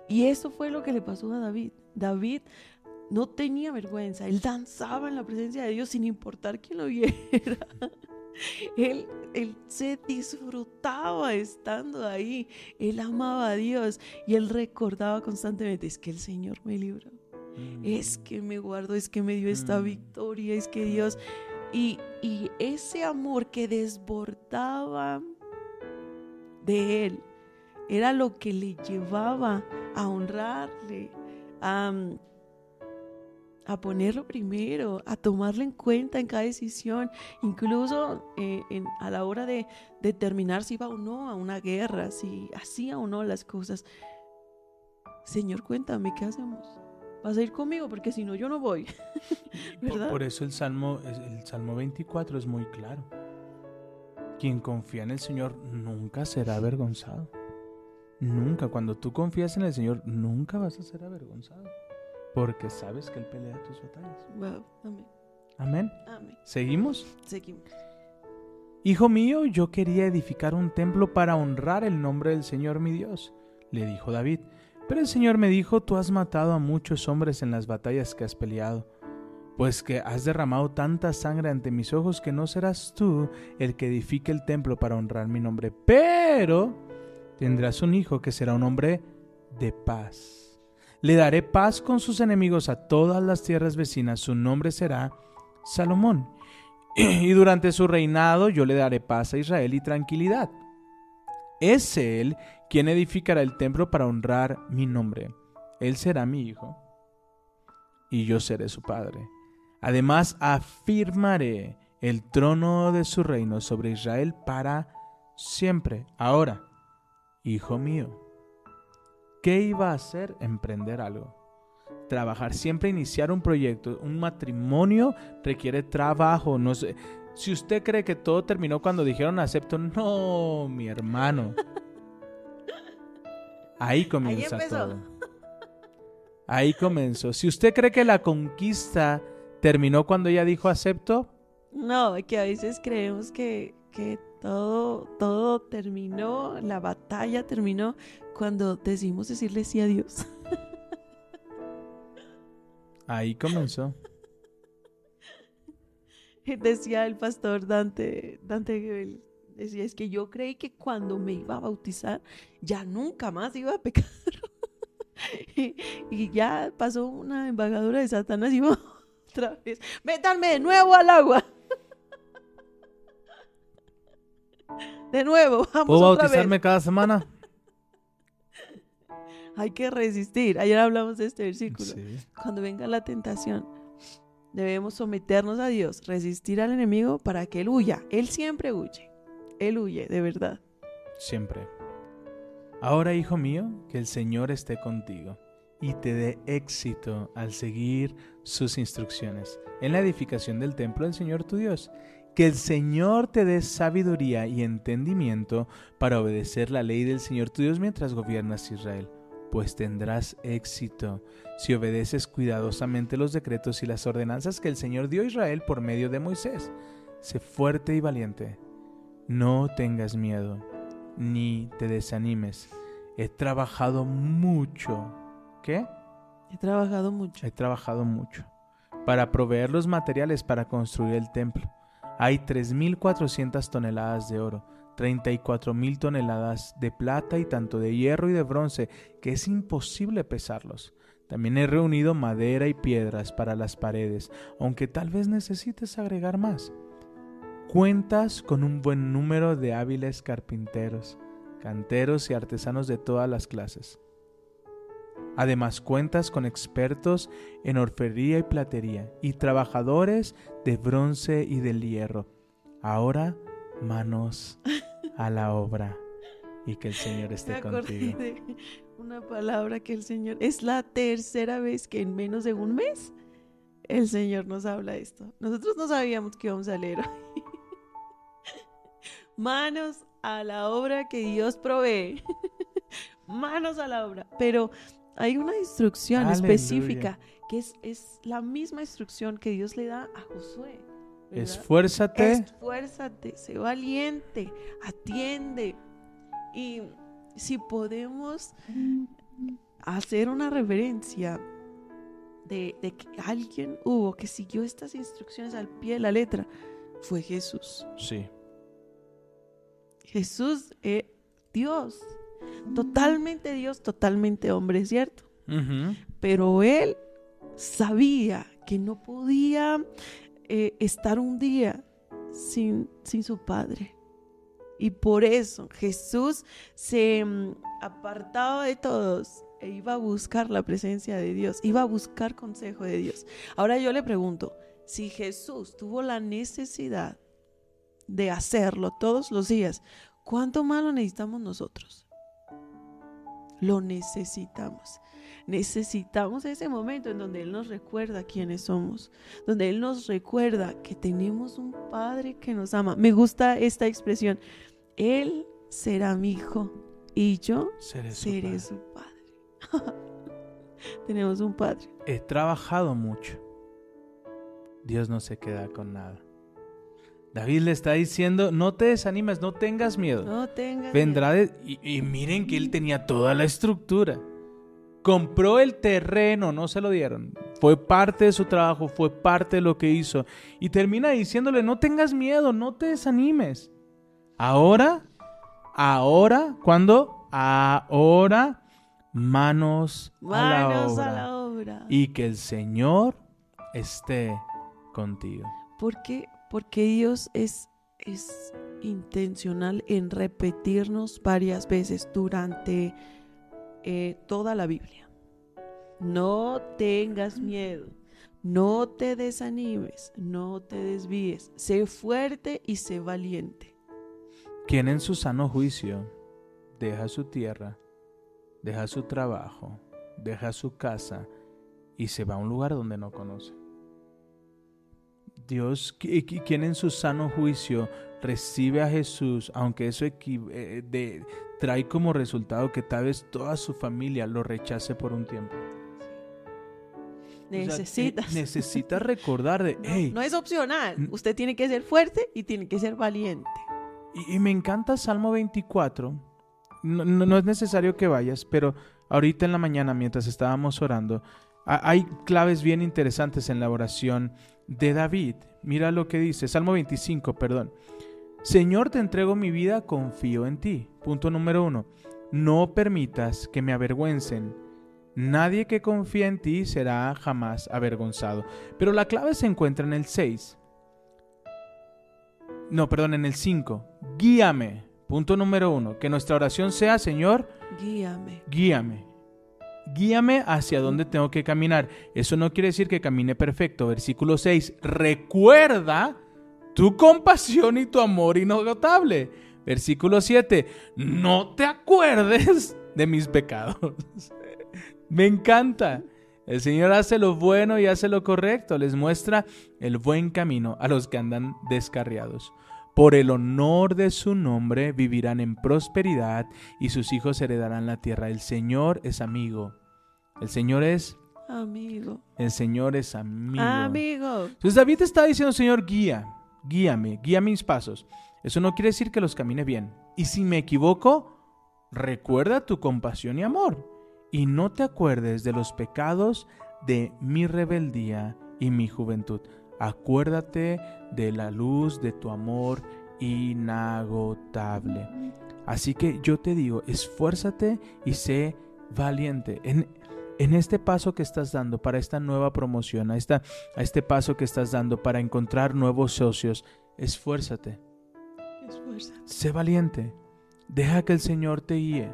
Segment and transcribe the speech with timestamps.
[0.08, 1.72] Y eso fue lo que le pasó a David.
[1.96, 2.42] David
[3.10, 7.14] no tenía vergüenza, él danzaba en la presencia de Dios sin importar quién lo viera.
[8.78, 12.48] Él, él se disfrutaba estando ahí,
[12.80, 17.12] él amaba a Dios y él recordaba constantemente, es que el Señor me libró,
[17.84, 19.84] es que me guardó, es que me dio esta Mm.
[19.84, 21.18] victoria, es que Dios...
[21.76, 25.24] Y, y ese amor que desbordaba
[26.66, 27.20] de él
[27.90, 29.64] era lo que le llevaba
[29.96, 31.10] a honrarle,
[31.62, 31.92] a,
[33.66, 37.10] a ponerlo primero, a tomarlo en cuenta en cada decisión,
[37.42, 39.66] incluso eh, en- a la hora de
[40.00, 43.84] determinar si iba o no a una guerra, si hacía o no las cosas.
[45.26, 46.68] Señor, cuéntame, ¿qué hacemos?
[47.24, 47.88] ¿Vas a ir conmigo?
[47.88, 48.86] Porque si no, yo no voy.
[49.82, 50.10] Por, ¿Verdad?
[50.10, 53.04] por eso el Salmo, el Salmo 24 es muy claro.
[54.40, 57.30] Quien confía en el Señor nunca será avergonzado.
[58.20, 61.64] Nunca, cuando tú confías en el Señor, nunca vas a ser avergonzado.
[62.34, 64.28] Porque sabes que Él pelea tus batallas.
[64.36, 65.06] Wow, amén.
[65.58, 65.92] Amén.
[66.08, 66.38] Amén.
[66.44, 67.06] ¿Seguimos?
[67.26, 67.72] Seguimos.
[68.84, 73.34] Hijo mío, yo quería edificar un templo para honrar el nombre del Señor mi Dios,
[73.72, 74.42] le dijo David.
[74.88, 78.26] Pero el Señor me dijo, tú has matado a muchos hombres en las batallas que
[78.26, 78.86] has peleado,
[79.58, 83.88] pues que has derramado tanta sangre ante mis ojos que no serás tú el que
[83.88, 86.76] edifique el templo para honrar mi nombre, pero
[87.40, 89.02] tendrás un hijo que será un hombre
[89.60, 90.60] de paz.
[91.02, 95.12] Le daré paz con sus enemigos a todas las tierras vecinas, su nombre será
[95.64, 96.28] Salomón.
[96.96, 100.50] Y durante su reinado yo le daré paz a Israel y tranquilidad.
[101.64, 102.36] Es él
[102.70, 105.34] quien edificará el templo para honrar mi nombre.
[105.80, 106.76] Él será mi hijo
[108.12, 109.26] y yo seré su padre.
[109.80, 114.94] Además afirmaré el trono de su reino sobre Israel para
[115.38, 116.06] siempre.
[116.18, 116.66] Ahora,
[117.44, 118.10] hijo mío,
[119.42, 120.36] ¿qué iba a hacer?
[120.42, 121.34] Emprender algo.
[122.10, 126.60] Trabajar, siempre iniciar un proyecto, un matrimonio requiere trabajo.
[126.60, 126.94] No sé,
[127.36, 131.56] si usted cree que todo terminó cuando dijeron acepto, no, mi hermano.
[133.80, 134.78] Ahí comienza empezó.
[134.78, 134.98] todo.
[136.48, 137.34] Ahí comenzó.
[137.34, 139.22] Si usted cree que la conquista
[139.62, 141.28] terminó cuando ella dijo acepto,
[141.72, 147.96] No, que a veces creemos que, que todo, todo terminó, la batalla terminó
[148.38, 150.26] cuando decidimos decirle sí a Dios.
[153.08, 153.94] ahí comenzó.
[156.60, 159.24] Decía el pastor Dante, Dante Gebel,
[159.56, 162.22] decía, es que yo creí que cuando me iba a bautizar
[162.62, 164.06] ya nunca más iba a pecar.
[165.56, 165.76] y,
[166.10, 168.78] y ya pasó una embajadora de Satanás y iba
[169.30, 171.46] otra vez, métanme de nuevo al agua.
[175.12, 176.62] De nuevo, vamos ¿Puedo otra bautizarme vez.
[176.62, 177.28] cada semana?
[179.56, 180.58] Hay que resistir.
[180.58, 181.86] Ayer hablamos de este versículo.
[181.86, 182.18] Sí.
[182.42, 183.68] Cuando venga la tentación,
[184.54, 188.04] debemos someternos a Dios, resistir al enemigo para que él huya.
[188.10, 189.12] Él siempre huye.
[189.60, 190.60] Él huye, de verdad.
[191.18, 191.68] Siempre.
[192.82, 195.38] Ahora, hijo mío, que el Señor esté contigo
[195.82, 201.44] y te dé éxito al seguir sus instrucciones en la edificación del templo del Señor
[201.44, 201.92] tu Dios.
[202.36, 205.68] Que el Señor te dé sabiduría y entendimiento
[206.00, 209.08] para obedecer la ley del Señor tu Dios mientras gobiernas Israel,
[209.54, 211.24] pues tendrás éxito
[211.60, 215.80] si obedeces cuidadosamente los decretos y las ordenanzas que el Señor dio a Israel por
[215.80, 216.72] medio de Moisés.
[217.22, 218.58] Sé fuerte y valiente.
[219.28, 220.58] No tengas miedo,
[221.18, 222.68] ni te desanimes.
[223.16, 225.14] He trabajado mucho.
[225.62, 225.86] ¿Qué?
[226.50, 227.46] He trabajado mucho.
[227.46, 228.48] He trabajado mucho
[229.06, 231.72] para proveer los materiales para construir el templo.
[232.18, 234.66] Hay 3.400 toneladas de oro,
[234.96, 238.90] 34.000 toneladas de plata y tanto de hierro y de bronce
[239.22, 240.94] que es imposible pesarlos.
[241.28, 246.72] También he reunido madera y piedras para las paredes, aunque tal vez necesites agregar más.
[247.70, 251.18] Cuentas con un buen número de hábiles carpinteros,
[251.60, 254.00] canteros y artesanos de todas las clases.
[255.36, 257.30] Además cuentas con expertos
[257.64, 262.28] en orfería y platería y trabajadores de bronce y del hierro.
[262.84, 263.36] Ahora
[263.84, 264.60] manos
[265.18, 265.98] a la obra
[266.66, 268.18] y que el Señor esté contigo.
[268.98, 273.14] una palabra que el Señor es la tercera vez que en menos de un mes
[273.84, 275.34] el Señor nos habla esto.
[275.40, 277.00] Nosotros no sabíamos que íbamos a leer.
[279.38, 282.24] manos a la obra que Dios provee.
[283.28, 284.28] manos a la obra.
[284.40, 284.72] Pero
[285.16, 287.20] hay una instrucción específica
[287.50, 290.80] que es, es, la misma instrucción que Dios le da a Josué.
[291.34, 292.32] Esfuérzate.
[292.32, 294.52] Esfuérzate, sé valiente,
[294.84, 295.76] atiende.
[296.54, 296.82] Y
[297.36, 298.54] si podemos
[299.80, 301.40] hacer una reverencia
[302.46, 306.48] de, de, que alguien hubo que siguió estas instrucciones al pie de la letra,
[307.02, 307.86] fue Jesús.
[307.98, 308.30] Sí.
[310.06, 311.06] Jesús es
[311.54, 312.00] Dios
[312.76, 315.24] totalmente Dios, totalmente hombre, ¿cierto?
[316.20, 316.96] Pero él
[317.56, 319.84] sabía que no podía
[320.50, 321.84] eh, estar un día
[322.32, 323.96] sin, sin su padre.
[324.80, 326.44] Y por eso Jesús
[326.76, 331.86] se mm, apartaba de todos e iba a buscar la presencia de Dios, iba a
[331.86, 333.26] buscar consejo de Dios.
[333.56, 334.54] Ahora yo le pregunto,
[334.86, 337.18] si Jesús tuvo la necesidad
[338.08, 339.82] de hacerlo todos los días,
[340.26, 342.08] ¿cuánto más lo necesitamos nosotros?
[343.62, 345.00] Lo necesitamos.
[345.46, 349.12] Necesitamos ese momento en donde Él nos recuerda quiénes somos,
[349.46, 352.96] donde Él nos recuerda que tenemos un Padre que nos ama.
[352.96, 354.40] Me gusta esta expresión.
[354.96, 356.72] Él será mi hijo
[357.16, 359.94] y yo seré, su padre.
[361.08, 361.90] tenemos un Padre.
[362.06, 363.40] He trabajado mucho.
[364.84, 366.20] Dios no se queda con nada.
[367.34, 370.24] David le está diciendo, no te desanimes, no tengas miedo.
[370.24, 371.34] No tengas Vendrá
[371.66, 374.20] y, miren que él tenía toda la estructura.
[375.04, 377.34] Compró el terreno, no se lo dieron.
[377.60, 380.26] Fue parte de su trabajo, fue parte de lo que hizo.
[380.60, 383.72] Y termina diciéndole, no tengas miedo, no te desanimes.
[384.38, 385.04] Ahora,
[385.76, 387.28] ahora, ¿cuándo?
[387.32, 388.64] Ahora,
[389.14, 391.86] manos, a, la obra, a la obra.
[391.90, 393.16] Y que el Señor
[393.74, 394.36] esté
[394.94, 395.44] contigo.
[395.78, 396.28] ¿Por qué?
[396.54, 402.94] porque Dios es, es intencional en repetirnos varias veces durante
[403.84, 405.10] eh, toda la Biblia.
[406.00, 407.88] No tengas miedo,
[408.42, 413.76] no te desanimes, no te desvíes, sé fuerte y sé valiente.
[414.68, 416.10] Quien en su sano juicio
[416.80, 417.78] deja su tierra,
[418.62, 419.80] deja su trabajo,
[420.18, 421.28] deja su casa
[421.98, 423.54] y se va a un lugar donde no conoce.
[425.48, 427.90] Dios, quien en su sano juicio
[428.22, 430.82] recibe a Jesús, aunque eso eh,
[431.60, 435.56] trae como resultado que tal vez toda su familia lo rechace por un tiempo.
[437.50, 438.34] Necesitas.
[438.34, 441.08] necesitas recordar de, hey, no, es opcional.
[441.12, 443.50] Usted tiene que ser fuerte y tiene que ser valiente.
[444.28, 446.14] Y, me encanta Salmo 24.
[446.84, 448.76] No, no, es necesario que vayas, pero
[449.10, 451.24] ahorita en la mañana, mientras estábamos orando,
[451.66, 454.34] hay claves bien interesantes en la oración
[454.68, 455.36] de David.
[455.64, 457.72] Mira lo que dice, Salmo 25, perdón.
[458.44, 460.90] Señor, te entrego mi vida, confío en ti.
[461.02, 461.86] Punto número uno.
[462.34, 464.54] No permitas que me avergüencen.
[465.16, 468.44] Nadie que confía en ti será jamás avergonzado.
[468.78, 470.58] Pero la clave se encuentra en el 6.
[472.70, 473.86] No, perdón, en el 5.
[474.18, 474.84] Guíame.
[475.08, 475.98] Punto número uno.
[475.98, 477.48] Que nuestra oración sea, Señor,
[477.80, 478.44] guíame.
[478.50, 479.14] Guíame
[479.94, 481.90] guíame hacia dónde tengo que caminar.
[482.16, 483.88] Eso no quiere decir que camine perfecto.
[483.88, 486.18] Versículo 6, recuerda
[486.74, 489.32] tu compasión y tu amor inagotable.
[489.66, 490.66] Versículo 7,
[490.98, 493.78] no te acuerdes de mis pecados.
[495.10, 496.04] Me encanta.
[496.46, 499.46] El Señor hace lo bueno y hace lo correcto, les muestra
[499.80, 502.52] el buen camino a los que andan descarriados.
[502.96, 506.46] Por el honor de su nombre vivirán en prosperidad
[506.80, 508.30] y sus hijos heredarán la tierra.
[508.30, 509.74] El Señor es amigo.
[510.42, 511.18] El Señor es
[511.48, 512.22] amigo.
[512.38, 513.64] El Señor es amigo.
[513.64, 514.46] Amigo.
[514.46, 516.28] Entonces David está diciendo, Señor, guía,
[516.64, 518.08] guíame, guía mis pasos.
[518.44, 519.94] Eso no quiere decir que los camine bien.
[520.18, 521.38] Y si me equivoco,
[521.92, 523.90] recuerda tu compasión y amor.
[524.32, 526.48] Y no te acuerdes de los pecados
[526.86, 529.42] de mi rebeldía y mi juventud.
[529.80, 530.80] Acuérdate
[531.12, 532.82] de la luz de tu amor
[533.20, 535.08] inagotable.
[535.66, 538.56] Así que yo te digo, esfuérzate y sé
[538.96, 539.62] valiente.
[539.64, 539.88] En,
[540.40, 543.42] en este paso que estás dando para esta nueva promoción, a, esta,
[543.76, 546.66] a este paso que estás dando para encontrar nuevos socios,
[546.98, 547.80] esfuérzate.
[548.68, 549.20] Esfuérzate.
[549.26, 550.14] Sé valiente.
[550.68, 552.12] Deja que el Señor te guíe.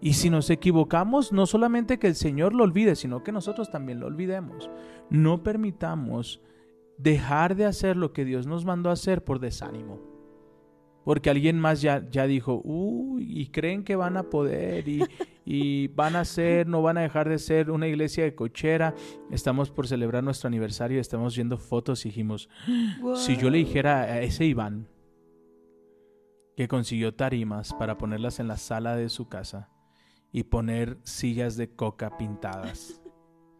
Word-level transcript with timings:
Y 0.00 0.14
si 0.14 0.28
nos 0.30 0.50
equivocamos, 0.50 1.32
no 1.32 1.46
solamente 1.46 1.98
que 1.98 2.08
el 2.08 2.14
Señor 2.14 2.52
lo 2.52 2.64
olvide, 2.64 2.96
sino 2.96 3.22
que 3.22 3.32
nosotros 3.32 3.70
también 3.70 4.00
lo 4.00 4.06
olvidemos. 4.06 4.68
No 5.08 5.42
permitamos 5.42 6.42
dejar 6.98 7.56
de 7.56 7.66
hacer 7.66 7.96
lo 7.96 8.12
que 8.12 8.24
Dios 8.24 8.46
nos 8.46 8.64
mandó 8.64 8.90
a 8.90 8.94
hacer 8.94 9.24
por 9.24 9.40
desánimo. 9.40 10.00
Porque 11.04 11.30
alguien 11.30 11.58
más 11.58 11.82
ya, 11.82 12.08
ya 12.10 12.26
dijo, 12.26 12.60
uy, 12.64 13.40
y 13.40 13.48
creen 13.48 13.84
que 13.84 13.96
van 13.96 14.16
a 14.16 14.24
poder 14.24 14.88
y, 14.88 15.04
y 15.44 15.88
van 15.88 16.16
a 16.16 16.24
ser, 16.24 16.66
no 16.66 16.82
van 16.82 16.96
a 16.96 17.02
dejar 17.02 17.28
de 17.28 17.38
ser 17.38 17.70
una 17.70 17.86
iglesia 17.86 18.24
de 18.24 18.34
cochera. 18.34 18.94
Estamos 19.30 19.70
por 19.70 19.86
celebrar 19.86 20.24
nuestro 20.24 20.48
aniversario, 20.48 21.00
estamos 21.00 21.34
viendo 21.34 21.58
fotos 21.58 22.04
y 22.04 22.08
dijimos, 22.08 22.48
si 23.14 23.36
yo 23.36 23.50
le 23.50 23.58
dijera 23.58 24.02
a 24.02 24.20
ese 24.20 24.46
Iván 24.46 24.88
que 26.56 26.68
consiguió 26.68 27.14
tarimas 27.14 27.74
para 27.74 27.98
ponerlas 27.98 28.40
en 28.40 28.48
la 28.48 28.56
sala 28.56 28.96
de 28.96 29.08
su 29.08 29.28
casa 29.28 29.70
y 30.32 30.44
poner 30.44 30.98
sillas 31.02 31.56
de 31.56 31.74
coca 31.74 32.16
pintadas, 32.16 33.02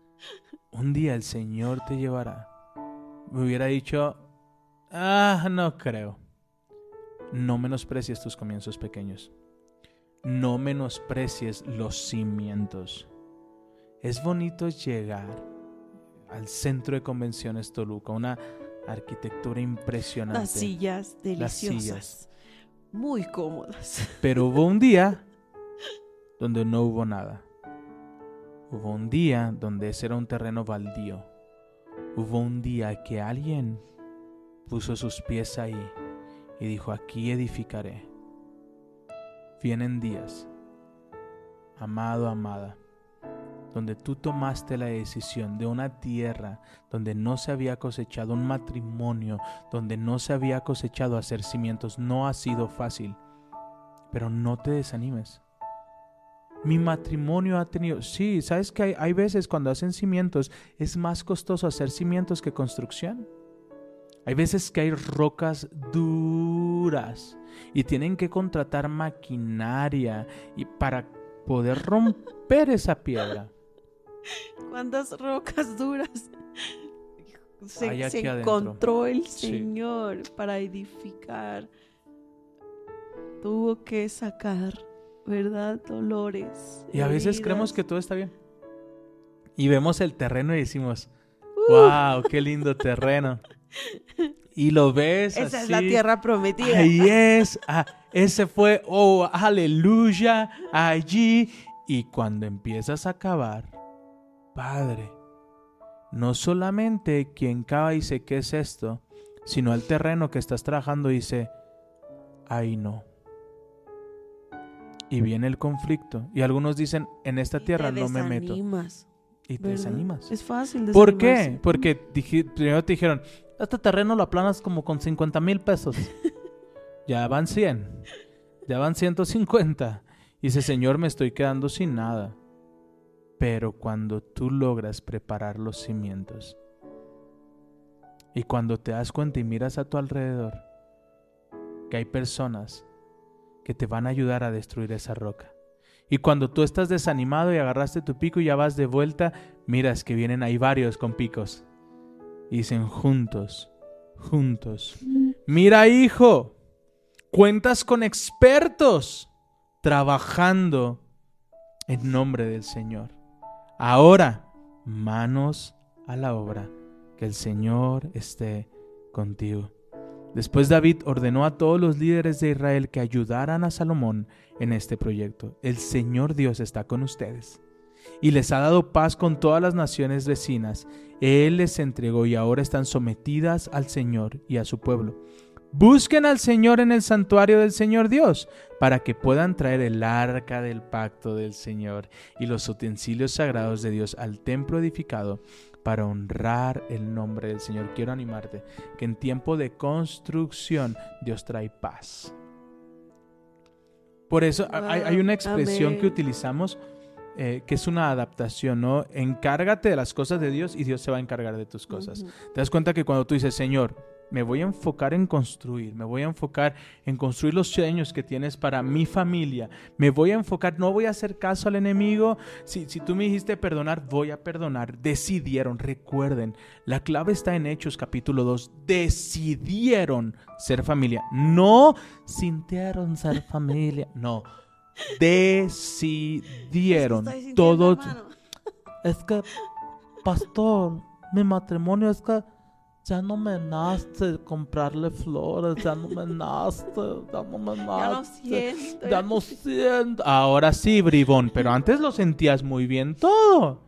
un 0.71 0.93
día 0.93 1.15
el 1.15 1.23
Señor 1.23 1.81
te 1.87 1.97
llevará. 1.97 2.49
Me 3.31 3.43
hubiera 3.43 3.67
dicho, 3.67 4.17
ah, 4.91 5.49
no 5.51 5.77
creo. 5.77 6.19
No 7.33 7.59
menosprecies 7.59 8.23
tus 8.23 8.37
comienzos 8.37 8.79
pequeños. 8.79 9.33
No 10.25 10.59
menosprecies 10.59 11.67
los 11.67 11.97
cimientos. 11.97 13.09
Es 14.03 14.23
bonito 14.23 14.69
llegar 14.69 15.29
al 16.31 16.49
centro 16.49 16.95
de 16.95 17.03
convenciones 17.03 17.73
Toluca, 17.73 18.13
una 18.13 18.39
arquitectura 18.87 19.61
impresionante. 19.61 20.41
Las 20.41 20.51
sillas 20.51 21.17
deliciosas. 21.23 21.83
sillas. 21.83 22.31
Muy 22.93 23.25
cómodas. 23.25 24.09
Pero 24.21 24.47
hubo 24.47 24.65
un 24.65 24.79
día 24.79 25.25
donde 26.41 26.65
no 26.65 26.83
hubo 26.83 27.05
nada. 27.05 27.43
Hubo 28.71 28.91
un 28.91 29.11
día 29.11 29.55
donde 29.59 29.91
ese 29.91 30.07
era 30.07 30.17
un 30.17 30.27
terreno 30.27 30.65
baldío. 30.65 31.23
Hubo 32.17 32.39
un 32.39 32.63
día 32.63 33.03
que 33.05 33.21
alguien 33.21 33.79
puso 34.69 34.97
sus 34.97 35.21
pies 35.23 35.59
ahí 35.59 35.91
y 36.61 36.67
dijo, 36.67 36.93
aquí 36.93 37.31
edificaré. 37.31 38.14
Vienen 39.63 39.99
días, 40.01 40.47
amado, 41.79 42.29
amada, 42.29 42.77
donde 43.73 43.95
tú 43.95 44.15
tomaste 44.15 44.77
la 44.77 44.87
decisión 44.87 45.57
de 45.59 45.67
una 45.67 46.01
tierra 46.01 46.61
donde 46.91 47.15
no 47.15 47.37
se 47.37 47.51
había 47.51 47.77
cosechado 47.77 48.35
un 48.35 48.47
matrimonio, 48.47 49.39
donde 49.73 49.97
no 49.97 50.19
se 50.19 50.33
había 50.33 50.61
cosechado 50.61 51.17
hacer 51.17 51.43
cimientos. 51.43 51.99
No 51.99 52.29
ha 52.29 52.35
sido 52.35 52.69
fácil, 52.69 53.17
pero 54.13 54.29
no 54.29 54.59
te 54.59 54.71
desanimes. 54.71 55.41
Mi 56.63 56.79
matrimonio 56.79 57.59
ha 57.59 57.65
tenido... 57.65 58.01
Sí, 58.03 58.43
sabes 58.43 58.71
que 58.71 58.83
hay, 58.83 58.95
hay 58.99 59.13
veces 59.13 59.49
cuando 59.49 59.71
hacen 59.71 59.93
cimientos 59.93 60.51
es 60.79 60.97
más 60.97 61.25
costoso 61.25 61.67
hacer 61.67 61.91
cimientos 61.91 62.43
que 62.43 62.53
construcción. 62.53 63.27
Hay 64.27 64.35
veces 64.35 64.71
que 64.71 64.81
hay 64.83 64.91
rocas 64.91 65.69
duras 65.93 67.37
y 67.73 67.85
tienen 67.85 68.17
que 68.17 68.31
contratar 68.31 68.89
maquinaria 68.89 70.27
y 70.57 70.65
para 70.65 71.07
poder 71.47 71.83
romper 71.83 72.71
esa 72.71 73.03
piedra. 73.03 73.49
¿Cuántas 74.71 75.19
rocas 75.19 75.77
duras 75.77 76.09
se, 77.67 77.87
encontró 78.21 79.07
el 79.07 79.27
Sí. 79.27 79.49
Señor 79.49 80.23
para 80.37 80.59
edificar? 80.59 81.69
Tuvo 83.43 83.85
que 83.85 84.09
sacar, 84.09 84.73
¿verdad? 85.27 85.81
Dolores. 85.87 86.87
Y 86.93 87.01
a 87.03 87.09
veces 87.09 87.43
creemos 87.43 87.75
que 87.75 87.85
todo 87.85 87.99
está 87.99 88.15
bien. 88.15 88.33
Y 89.57 89.69
vemos 89.69 90.01
el 90.01 90.15
terreno 90.15 90.55
y 90.55 90.61
decimos, 90.61 91.11
Uh. 91.69 91.73
wow, 91.73 92.23
qué 92.23 92.41
lindo 92.41 92.77
terreno. 92.77 93.41
Y 94.57 94.71
lo 94.71 94.93
ves 94.93 95.37
Esa 95.37 95.47
así. 95.59 95.65
es 95.65 95.71
la 95.71 95.81
tierra 95.81 96.21
prometida. 96.21 96.79
Ahí 96.79 97.01
es, 97.09 97.59
ah, 97.67 97.85
ese 98.13 98.47
fue, 98.47 98.83
oh, 98.87 99.29
aleluya, 99.33 100.51
allí. 100.73 101.51
Y 101.89 102.05
cuando 102.05 102.47
empiezas 102.47 103.07
a 103.07 103.19
cavar, 103.19 103.71
Padre, 104.55 105.11
no 106.13 106.35
solamente 106.35 107.33
quien 107.35 107.65
cava 107.65 107.91
dice, 107.91 108.23
¿qué 108.25 108.39
es 108.39 108.55
esto? 108.55 109.03
Sino 109.45 109.75
el 109.75 109.83
terreno 109.83 110.31
que 110.31 110.39
estás 110.39 110.63
trabajando 110.63 111.09
dice, 111.09 111.51
ahí 112.49 112.77
no. 112.77 113.03
Y 115.11 115.21
viene 115.21 115.47
el 115.47 115.59
conflicto. 115.59 116.29
Y 116.35 116.43
algunos 116.43 116.77
dicen, 116.77 117.09
en 117.25 117.39
esta 117.39 117.61
tierra 117.61 117.91
no 117.91 118.09
me 118.09 118.23
meto. 118.23 118.55
desanimas, 118.55 119.07
Y 119.47 119.59
te 119.59 119.63
¿verdad? 119.65 119.77
desanimas. 119.77 120.31
Es 120.31 120.43
fácil 120.43 120.91
¿Por 120.93 121.19
qué? 121.19 121.59
Porque 121.63 122.01
dije- 122.15 122.45
primero 122.45 122.85
te 122.85 122.95
dijeron, 122.95 123.21
este 123.59 123.79
terreno 123.79 124.17
lo 124.17 124.23
aplanas 124.23 124.61
como 124.61 124.85
con 124.85 125.01
50 125.01 125.41
mil 125.41 125.61
pesos. 125.61 125.97
ya 127.09 127.27
van 127.29 127.47
100. 127.47 128.03
Ya 128.69 128.79
van 128.79 128.95
150. 128.95 130.03
Y 130.41 130.49
dice, 130.49 130.63
Señor, 130.63 130.99
me 130.99 131.07
estoy 131.07 131.33
quedando 131.33 131.69
sin 131.69 131.95
nada. 131.95 132.35
Pero 133.39 133.73
cuando 133.73 134.23
tú 134.23 134.51
logras 134.51 135.01
preparar 135.01 135.59
los 135.59 135.83
cimientos 135.83 136.57
y 138.35 138.43
cuando 138.43 138.79
te 138.79 138.93
das 138.93 139.13
cuenta 139.13 139.41
y 139.41 139.45
miras 139.45 139.79
a 139.79 139.85
tu 139.85 139.97
alrededor 139.97 140.55
que 141.91 141.99
hay 141.99 142.05
personas 142.05 142.85
que 143.65 143.75
te 143.75 143.87
van 143.87 144.07
a 144.07 144.11
ayudar 144.11 144.45
a 144.45 144.51
destruir 144.51 144.93
esa 144.93 145.15
roca. 145.15 145.53
Y 146.11 146.19
cuando 146.19 146.51
tú 146.51 146.63
estás 146.63 146.89
desanimado 146.89 147.55
y 147.55 147.59
agarraste 147.59 148.03
tu 148.03 148.19
pico 148.19 148.41
y 148.41 148.47
ya 148.47 148.57
vas 148.57 148.77
de 148.77 148.87
vuelta, 148.87 149.33
miras 149.67 150.05
que 150.05 150.15
vienen 150.15 150.43
ahí 150.43 150.59
varios 150.59 150.99
con 150.99 151.15
picos. 151.15 151.65
Y 152.51 152.59
dicen 152.59 152.87
juntos, 152.87 153.71
juntos. 154.17 154.97
Mira 155.47 155.89
hijo, 155.89 156.57
cuentas 157.31 157.85
con 157.85 158.03
expertos 158.03 159.29
trabajando 159.83 161.01
en 161.89 162.11
nombre 162.11 162.47
del 162.47 162.63
Señor. 162.63 163.15
Ahora, 163.79 164.51
manos 164.85 165.75
a 166.07 166.17
la 166.17 166.35
obra, 166.35 166.71
que 167.17 167.27
el 167.27 167.35
Señor 167.35 168.11
esté 168.15 168.69
contigo. 169.13 169.73
Después 170.35 170.69
David 170.69 171.03
ordenó 171.05 171.45
a 171.45 171.57
todos 171.57 171.81
los 171.81 171.99
líderes 171.99 172.41
de 172.41 172.51
Israel 172.51 172.89
que 172.89 173.01
ayudaran 173.01 173.63
a 173.63 173.71
Salomón 173.71 174.27
en 174.59 174.73
este 174.73 174.97
proyecto. 174.97 175.59
El 175.63 175.77
Señor 175.77 176.35
Dios 176.35 176.61
está 176.61 176.85
con 176.85 177.03
ustedes 177.03 177.61
y 178.21 178.31
les 178.31 178.53
ha 178.53 178.59
dado 178.59 178.93
paz 178.93 179.17
con 179.17 179.41
todas 179.41 179.61
las 179.61 179.75
naciones 179.75 180.27
vecinas. 180.27 180.87
Él 181.21 181.59
les 181.59 181.79
entregó 181.79 182.27
y 182.27 182.35
ahora 182.35 182.63
están 182.63 182.85
sometidas 182.85 183.71
al 183.73 183.89
Señor 183.89 184.41
y 184.49 184.59
a 184.59 184.65
su 184.65 184.79
pueblo. 184.79 185.17
Busquen 185.77 186.25
al 186.25 186.39
Señor 186.39 186.79
en 186.79 186.93
el 186.93 187.03
santuario 187.03 187.59
del 187.59 187.73
Señor 187.73 188.09
Dios 188.09 188.49
para 188.79 189.01
que 189.01 189.17
puedan 189.17 189.57
traer 189.57 189.81
el 189.81 190.05
arca 190.05 190.63
del 190.63 190.83
pacto 190.83 191.35
del 191.35 191.53
Señor 191.53 192.09
y 192.39 192.47
los 192.47 192.69
utensilios 192.69 193.33
sagrados 193.33 193.83
de 193.83 193.91
Dios 193.91 194.15
al 194.19 194.39
templo 194.39 194.79
edificado 194.79 195.43
para 195.83 196.07
honrar 196.07 196.85
el 196.91 197.13
nombre 197.13 197.49
del 197.49 197.59
Señor. 197.59 197.93
Quiero 197.95 198.13
animarte 198.13 198.63
que 198.99 199.05
en 199.05 199.17
tiempo 199.17 199.57
de 199.57 199.73
construcción 199.73 200.97
Dios 201.23 201.45
trae 201.45 201.71
paz. 201.71 202.33
Por 204.29 204.45
eso 204.45 204.69
hay, 204.73 205.03
hay 205.03 205.19
una 205.19 205.33
expresión 205.35 205.89
Amén. 205.89 206.01
que 206.01 206.07
utilizamos 206.07 206.79
eh, 207.37 207.63
que 207.67 207.75
es 207.75 207.87
una 207.87 208.11
adaptación, 208.11 208.81
¿no? 208.81 209.05
Encárgate 209.13 209.89
de 209.89 209.97
las 209.97 210.15
cosas 210.15 210.41
de 210.41 210.51
Dios 210.51 210.77
y 210.77 210.85
Dios 210.85 211.01
se 211.01 211.11
va 211.11 211.17
a 211.17 211.21
encargar 211.21 211.57
de 211.57 211.67
tus 211.67 211.87
cosas. 211.87 212.25
Te 212.55 212.61
das 212.61 212.71
cuenta 212.71 212.95
que 212.95 213.05
cuando 213.05 213.27
tú 213.27 213.35
dices, 213.35 213.55
Señor, 213.55 213.95
me 214.31 214.43
voy 214.43 214.61
a 214.61 214.65
enfocar 214.65 215.15
en 215.15 215.27
construir, 215.27 215.95
me 215.95 216.05
voy 216.05 216.23
a 216.23 216.27
enfocar 216.27 216.75
en 217.05 217.17
construir 217.17 217.55
los 217.55 217.69
sueños 217.69 218.13
que 218.13 218.23
tienes 218.23 218.57
para 218.57 218.83
mi 218.83 219.07
familia, 219.07 219.71
me 219.97 220.11
voy 220.11 220.33
a 220.33 220.35
enfocar, 220.35 220.79
no 220.79 220.93
voy 220.93 221.07
a 221.07 221.11
hacer 221.11 221.39
caso 221.39 221.69
al 221.69 221.77
enemigo, 221.77 222.37
si, 222.65 222.89
si 222.89 223.01
tú 223.01 223.15
me 223.15 223.25
dijiste 223.25 223.57
perdonar, 223.57 224.09
voy 224.09 224.31
a 224.31 224.43
perdonar, 224.43 224.99
decidieron, 224.99 225.79
recuerden, 225.79 226.57
la 226.85 227.01
clave 227.01 227.33
está 227.33 227.55
en 227.55 227.67
Hechos 227.67 227.97
capítulo 227.97 228.45
2, 228.45 228.73
decidieron 228.87 230.37
ser 230.59 230.83
familia, 230.83 231.23
no 231.33 231.95
sintieron 232.25 233.17
ser 233.17 233.43
familia, 233.43 234.09
no, 234.15 234.43
decidieron, 235.19 237.27
todos, 237.55 237.99
hermano. 237.99 238.25
Es 239.05 239.23
que, 239.25 239.43
pastor, 240.25 241.01
mi 241.33 241.45
matrimonio 241.45 242.11
es 242.11 242.21
que 242.23 242.43
ya 243.05 243.21
no 243.21 243.37
me 243.37 243.59
nace 243.59 244.39
comprarle 244.45 245.11
flores, 245.11 245.85
ya 245.85 245.95
no 245.95 246.09
me 246.09 246.27
nace, 246.27 246.87
ya 247.31 247.43
no 247.43 247.59
me 247.59 247.77
nace. 247.77 248.43
Ya 248.51 248.63
no 248.63 248.65
siento. 248.73 249.09
Ya 249.09 249.23
no 249.23 249.41
siento. 249.41 250.27
Ahora 250.27 250.73
sí, 250.73 251.03
bribón, 251.03 251.51
pero 251.53 251.71
antes 251.71 252.01
lo 252.01 252.13
sentías 252.13 252.63
muy 252.63 252.87
bien 252.87 253.15
todo. 253.15 253.83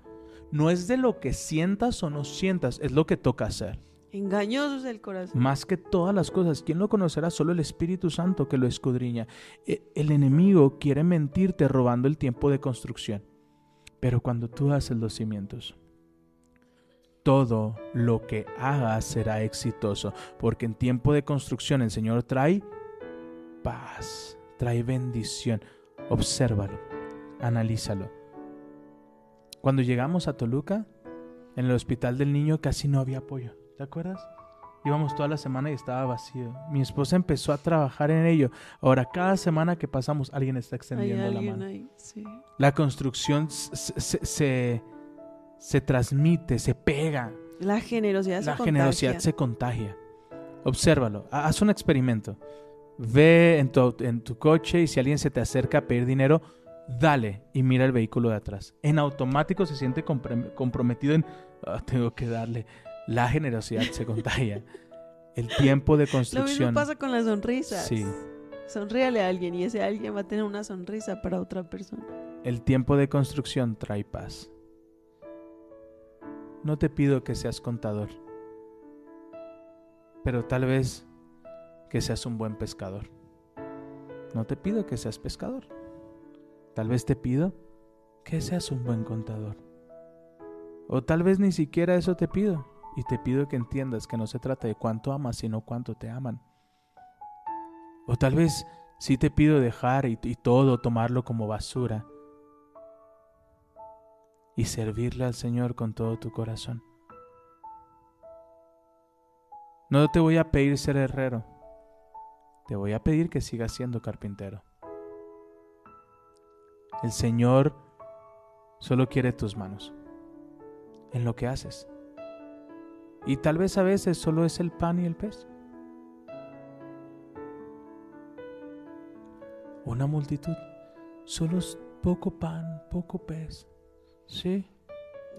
No 0.51 0.69
es 0.71 0.87
de 0.87 0.99
lo 0.99 1.19
que 1.19 1.33
sientas 1.33 2.03
o 2.03 2.11
no 2.11 2.25
sientas, 2.25 2.79
es 2.83 2.93
lo 2.93 3.07
que 3.07 3.17
toca 3.17 3.47
hacer. 3.47 3.81
Engañoso 4.13 4.77
es 4.77 4.85
el 4.85 5.01
corazón. 5.01 5.41
Más 5.41 5.67
que 5.67 5.77
todas 5.77 6.15
las 6.15 6.31
cosas, 6.31 6.63
¿quién 6.63 6.79
lo 6.79 6.89
conocerá? 6.89 7.31
Solo 7.31 7.53
el 7.53 7.61
Espíritu 7.61 8.09
Santo 8.11 8.49
que 8.49 8.57
lo 8.57 8.67
escudriña. 8.67 9.27
E- 9.67 9.83
El 9.95 10.11
enemigo 10.11 10.79
quiere 10.79 11.05
mentirte 11.05 11.69
robando 11.69 12.09
el 12.09 12.17
tiempo 12.17 12.51
de 12.51 12.61
construcción. 12.61 13.23
Pero 14.01 14.21
cuando 14.21 14.49
tú 14.49 14.73
haces 14.73 14.97
los 14.97 15.15
cimientos, 15.15 15.77
todo 17.23 17.75
lo 17.93 18.27
que 18.27 18.47
hagas 18.59 19.05
será 19.05 19.43
exitoso. 19.43 20.13
Porque 20.39 20.67
en 20.67 20.75
tiempo 20.75 21.13
de 21.13 21.25
construcción 21.25 21.83
el 21.83 21.91
Señor 21.91 22.23
trae 22.23 22.63
paz, 23.63 24.39
trae 24.59 24.83
bendición. 24.83 25.61
Obsérvalo, 26.09 26.79
analízalo. 27.41 28.11
Cuando 29.61 29.83
llegamos 29.83 30.29
a 30.29 30.37
Toluca, 30.37 30.87
en 31.57 31.65
el 31.67 31.73
hospital 31.73 32.19
del 32.19 32.33
niño 32.33 32.61
casi 32.61 32.87
no 32.87 33.01
había 33.01 33.19
apoyo. 33.19 33.57
¿Te 33.77 33.83
acuerdas? 33.83 34.21
Íbamos 34.85 35.15
toda 35.17 35.29
la 35.29 35.37
semana 35.37 35.71
y 35.71 35.75
estaba 35.75 36.05
vacío. 36.07 36.55
Mi 36.71 36.81
esposa 36.81 37.17
empezó 37.17 37.53
a 37.53 37.59
trabajar 37.59 38.11
en 38.11 38.25
ello. 38.25 38.51
Ahora, 38.81 39.05
cada 39.13 39.37
semana 39.37 39.77
que 39.77 39.89
pasamos, 39.89 40.31
alguien 40.33 40.57
está 40.57 40.77
Hay 40.77 40.79
extendiendo 40.79 41.31
la 41.33 41.41
mano. 41.41 41.65
ahí, 41.65 41.89
sí. 41.97 42.25
La 42.59 42.73
construcción 42.73 43.51
se, 43.51 43.77
se- 44.01 44.25
se- 44.25 44.83
se 45.59 45.81
transmite, 45.81 46.59
se 46.59 46.75
pega. 46.75 47.33
La 47.59 47.81
generosidad 47.81 48.41
se 48.41 48.47
La 48.51 48.57
generosidad 48.57 49.13
contagia. 49.13 49.21
se 49.21 49.33
contagia. 49.35 49.97
Obsérvalo. 50.65 51.27
Ha- 51.33 51.47
Haz 51.47 51.61
un 51.63 51.71
experimento. 51.71 52.39
Ve 52.99 53.59
en 53.59 53.71
tu, 53.73 53.95
en 54.01 54.21
tu 54.21 54.39
coche 54.39 54.83
y 54.83 54.87
si 54.87 55.01
alguien 55.01 55.19
se 55.19 55.31
te 55.31 55.41
acerca 55.41 55.79
a 55.79 55.81
pedir 55.83 56.07
dinero, 56.07 56.41
dale 57.01 57.43
y 57.53 57.63
mira 57.65 57.85
el 57.85 57.93
vehículo 57.93 58.29
de 58.31 58.37
atrás. 58.37 58.75
En 58.83 58.99
automático 59.01 59.67
se 59.67 59.75
siente 59.75 60.05
comprometido 60.05 61.15
en, 61.15 61.27
"Ah, 61.67 61.81
tengo 61.85 62.15
que 62.15 62.27
darle. 62.29 62.67
La 63.07 63.29
generosidad 63.29 63.83
se 63.83 64.05
contagia. 64.05 64.65
El 65.35 65.49
tiempo 65.49 65.97
de 65.97 66.05
Lo 66.05 66.19
mismo 66.19 66.19
construcción. 66.19 66.75
pasa 66.75 66.97
con 66.97 67.13
las 67.13 67.25
sonrisas. 67.25 67.87
Sí. 67.87 68.05
Sonríale 68.67 69.23
a 69.23 69.29
alguien 69.29 69.55
y 69.55 69.65
ese 69.65 69.83
alguien 69.83 70.17
va 70.17 70.21
a 70.21 70.27
tener 70.29 70.45
una 70.45 70.65
sonrisa 70.65 71.21
para 71.23 71.41
otra 71.41 71.69
persona. 71.69 72.05
El 72.43 72.63
tiempo 72.63 72.97
de 72.97 73.09
construcción 73.09 73.77
trae 73.77 74.05
paz. 74.05 74.51
No 76.65 76.79
te 76.79 76.89
pido 76.91 77.23
que 77.23 77.35
seas 77.37 77.61
contador, 77.61 78.09
pero 80.25 80.45
tal 80.47 80.65
vez 80.65 81.07
que 81.91 82.01
seas 82.01 82.27
un 82.27 82.39
buen 82.39 82.57
pescador. 82.57 83.09
No 84.35 84.45
te 84.47 84.57
pido 84.57 84.85
que 84.87 84.97
seas 84.97 85.19
pescador. 85.19 85.69
Tal 86.75 86.89
vez 86.89 87.05
te 87.05 87.15
pido 87.15 87.55
que 88.25 88.41
seas 88.41 88.73
un 88.73 88.83
buen 88.83 89.05
contador. 89.05 89.57
O 90.89 91.05
tal 91.05 91.23
vez 91.23 91.39
ni 91.39 91.53
siquiera 91.53 91.95
eso 91.95 92.17
te 92.17 92.27
pido. 92.27 92.67
Y 92.97 93.05
te 93.05 93.19
pido 93.19 93.47
que 93.47 93.57
entiendas 93.57 94.07
que 94.07 94.17
no 94.17 94.27
se 94.27 94.39
trata 94.39 94.67
de 94.67 94.75
cuánto 94.75 95.13
amas, 95.13 95.37
sino 95.37 95.61
cuánto 95.61 95.95
te 95.95 96.09
aman. 96.09 96.41
O 98.07 98.17
tal 98.17 98.35
vez 98.35 98.67
sí 98.99 99.19
te 99.19 99.31
pido 99.31 99.61
dejar 99.61 100.07
y, 100.07 100.17
todo 100.37 100.79
tomarlo 100.79 101.25
como 101.25 101.47
basura 101.47 102.07
y 104.55 104.65
servirle 104.65 105.25
al 105.25 105.35
Señor 105.35 105.75
con 105.75 105.93
todo 105.93 106.19
tu 106.19 106.31
corazón. 106.31 106.83
No 109.91 110.09
te 110.09 110.19
voy 110.19 110.37
a 110.39 110.51
pedir 110.51 110.79
ser 110.79 110.97
herrero, 110.97 111.45
te 112.67 112.75
voy 112.75 112.93
a 112.93 113.03
pedir 113.03 113.29
que 113.29 113.41
sigas 113.41 113.73
siendo 113.73 114.01
carpintero. 114.01 114.63
El 117.03 117.13
Señor 117.13 117.75
solo 118.79 119.09
quiere 119.09 119.33
tus 119.33 119.57
manos 119.57 119.93
en 121.13 121.25
lo 121.25 121.37
que 121.37 121.47
haces. 121.47 121.87
Y 123.27 123.37
tal 123.39 123.59
vez 123.59 123.77
a 123.77 123.83
veces 123.83 124.17
solo 124.19 124.45
es 124.45 124.61
el 124.61 124.71
pan 124.71 125.01
y 125.01 125.05
el 125.07 125.17
pez. 125.17 125.47
Una 129.85 130.07
multitud, 130.07 130.55
solo 131.25 131.59
es 131.59 131.79
poco 132.03 132.31
pan, 132.31 132.83
poco 132.91 133.19
pez. 133.19 133.67
Sí, 134.27 134.67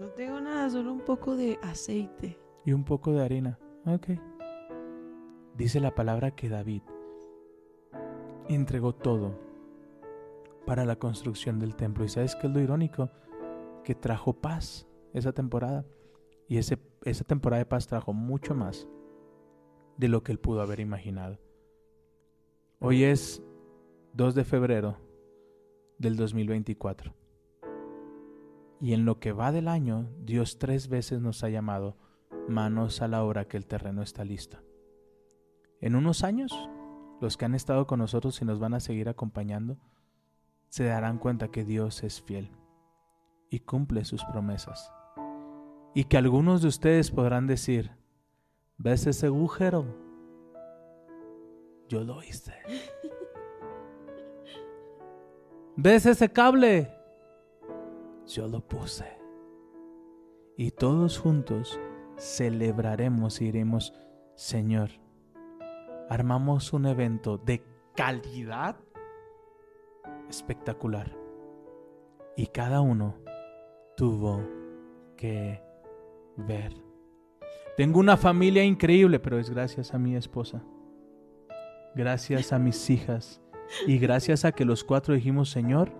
No 0.00 0.06
tengo 0.10 0.40
nada, 0.40 0.70
solo 0.70 0.92
un 0.92 1.00
poco 1.00 1.36
de 1.36 1.58
aceite. 1.62 2.38
y 2.64 2.72
un 2.72 2.84
poco 2.84 3.12
de 3.12 3.24
harina. 3.24 3.58
Ok. 3.86 4.08
Dice 5.56 5.80
la 5.80 5.94
palabra 5.94 6.30
que 6.32 6.48
David 6.48 6.82
entregó 8.48 8.94
todo 8.94 9.34
para 10.66 10.84
la 10.84 10.96
construcción 10.96 11.58
del 11.58 11.74
templo. 11.76 12.04
¿Y 12.04 12.08
sabes 12.08 12.36
qué 12.36 12.46
es 12.46 12.52
lo 12.52 12.60
irónico? 12.60 13.10
Que 13.84 13.94
trajo 13.94 14.34
paz 14.34 14.86
esa 15.14 15.32
temporada. 15.32 15.84
Y 16.46 16.58
ese, 16.58 16.78
esa 17.04 17.24
temporada 17.24 17.60
de 17.60 17.66
paz 17.66 17.86
trajo 17.86 18.12
mucho 18.12 18.54
más 18.54 18.88
de 19.96 20.08
lo 20.08 20.22
que 20.22 20.32
él 20.32 20.38
pudo 20.38 20.62
haber 20.62 20.80
imaginado. 20.80 21.38
Hoy 22.80 23.04
es 23.04 23.42
2 24.14 24.34
de 24.34 24.44
febrero 24.44 24.96
del 25.98 26.16
2024. 26.16 27.14
Y 28.80 28.92
en 28.92 29.04
lo 29.04 29.18
que 29.18 29.32
va 29.32 29.50
del 29.50 29.66
año, 29.66 30.08
Dios 30.20 30.58
tres 30.58 30.88
veces 30.88 31.20
nos 31.20 31.42
ha 31.42 31.48
llamado 31.48 31.96
manos 32.48 33.02
a 33.02 33.08
la 33.08 33.24
obra 33.24 33.48
que 33.48 33.56
el 33.56 33.66
terreno 33.66 34.02
está 34.02 34.24
listo. 34.24 34.58
En 35.80 35.96
unos 35.96 36.22
años, 36.22 36.52
los 37.20 37.36
que 37.36 37.44
han 37.44 37.54
estado 37.54 37.86
con 37.86 37.98
nosotros 37.98 38.40
y 38.40 38.44
nos 38.44 38.60
van 38.60 38.74
a 38.74 38.80
seguir 38.80 39.08
acompañando, 39.08 39.78
se 40.68 40.84
darán 40.84 41.18
cuenta 41.18 41.48
que 41.48 41.64
Dios 41.64 42.04
es 42.04 42.22
fiel 42.22 42.52
y 43.50 43.60
cumple 43.60 44.04
sus 44.04 44.24
promesas. 44.24 44.92
Y 45.98 46.04
que 46.04 46.16
algunos 46.16 46.62
de 46.62 46.68
ustedes 46.68 47.10
podrán 47.10 47.48
decir, 47.48 47.90
¿ves 48.76 49.08
ese 49.08 49.26
agujero? 49.26 49.84
Yo 51.88 52.04
lo 52.04 52.22
hice. 52.22 52.54
¿Ves 55.76 56.06
ese 56.06 56.28
cable? 56.28 56.88
Yo 58.28 58.46
lo 58.46 58.60
puse. 58.60 59.06
Y 60.56 60.70
todos 60.70 61.18
juntos 61.18 61.80
celebraremos 62.16 63.40
y 63.40 63.46
diremos, 63.46 63.92
Señor, 64.36 64.90
armamos 66.08 66.72
un 66.72 66.86
evento 66.86 67.38
de 67.38 67.64
calidad 67.96 68.76
espectacular. 70.28 71.12
Y 72.36 72.46
cada 72.46 72.82
uno 72.82 73.16
tuvo 73.96 74.40
que 75.16 75.66
ver. 76.38 76.74
Tengo 77.76 78.00
una 78.00 78.16
familia 78.16 78.64
increíble, 78.64 79.20
pero 79.20 79.38
es 79.38 79.50
gracias 79.50 79.94
a 79.94 79.98
mi 79.98 80.16
esposa. 80.16 80.62
Gracias 81.94 82.52
a 82.52 82.58
mis 82.58 82.90
hijas. 82.90 83.40
Y 83.86 83.98
gracias 83.98 84.44
a 84.44 84.52
que 84.52 84.64
los 84.64 84.82
cuatro 84.82 85.14
dijimos, 85.14 85.50
Señor, 85.50 85.92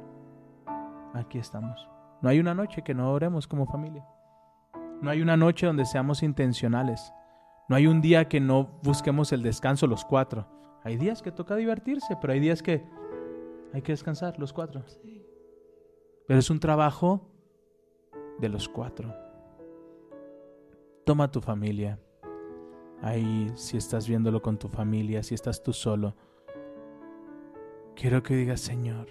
aquí 1.14 1.38
estamos. 1.38 1.88
No 2.22 2.28
hay 2.28 2.40
una 2.40 2.54
noche 2.54 2.82
que 2.82 2.94
no 2.94 3.12
oremos 3.12 3.46
como 3.46 3.66
familia. 3.66 4.04
No 5.00 5.10
hay 5.10 5.22
una 5.22 5.36
noche 5.36 5.66
donde 5.66 5.84
seamos 5.84 6.22
intencionales. 6.22 7.12
No 7.68 7.76
hay 7.76 7.86
un 7.86 8.00
día 8.00 8.28
que 8.28 8.40
no 8.40 8.80
busquemos 8.82 9.32
el 9.32 9.42
descanso 9.42 9.86
los 9.86 10.04
cuatro. 10.04 10.48
Hay 10.82 10.96
días 10.96 11.22
que 11.22 11.30
toca 11.30 11.54
divertirse, 11.54 12.16
pero 12.20 12.32
hay 12.32 12.40
días 12.40 12.62
que 12.62 12.84
hay 13.72 13.82
que 13.82 13.92
descansar 13.92 14.38
los 14.38 14.52
cuatro. 14.52 14.82
Pero 16.26 16.40
es 16.40 16.50
un 16.50 16.58
trabajo 16.58 17.30
de 18.38 18.48
los 18.48 18.68
cuatro. 18.68 19.27
Toma 21.08 21.32
tu 21.32 21.40
familia. 21.40 21.98
Ahí, 23.00 23.50
si 23.54 23.78
estás 23.78 24.06
viéndolo 24.06 24.42
con 24.42 24.58
tu 24.58 24.68
familia, 24.68 25.22
si 25.22 25.34
estás 25.34 25.62
tú 25.62 25.72
solo, 25.72 26.14
quiero 27.96 28.22
que 28.22 28.36
digas, 28.36 28.60
Señor, 28.60 29.08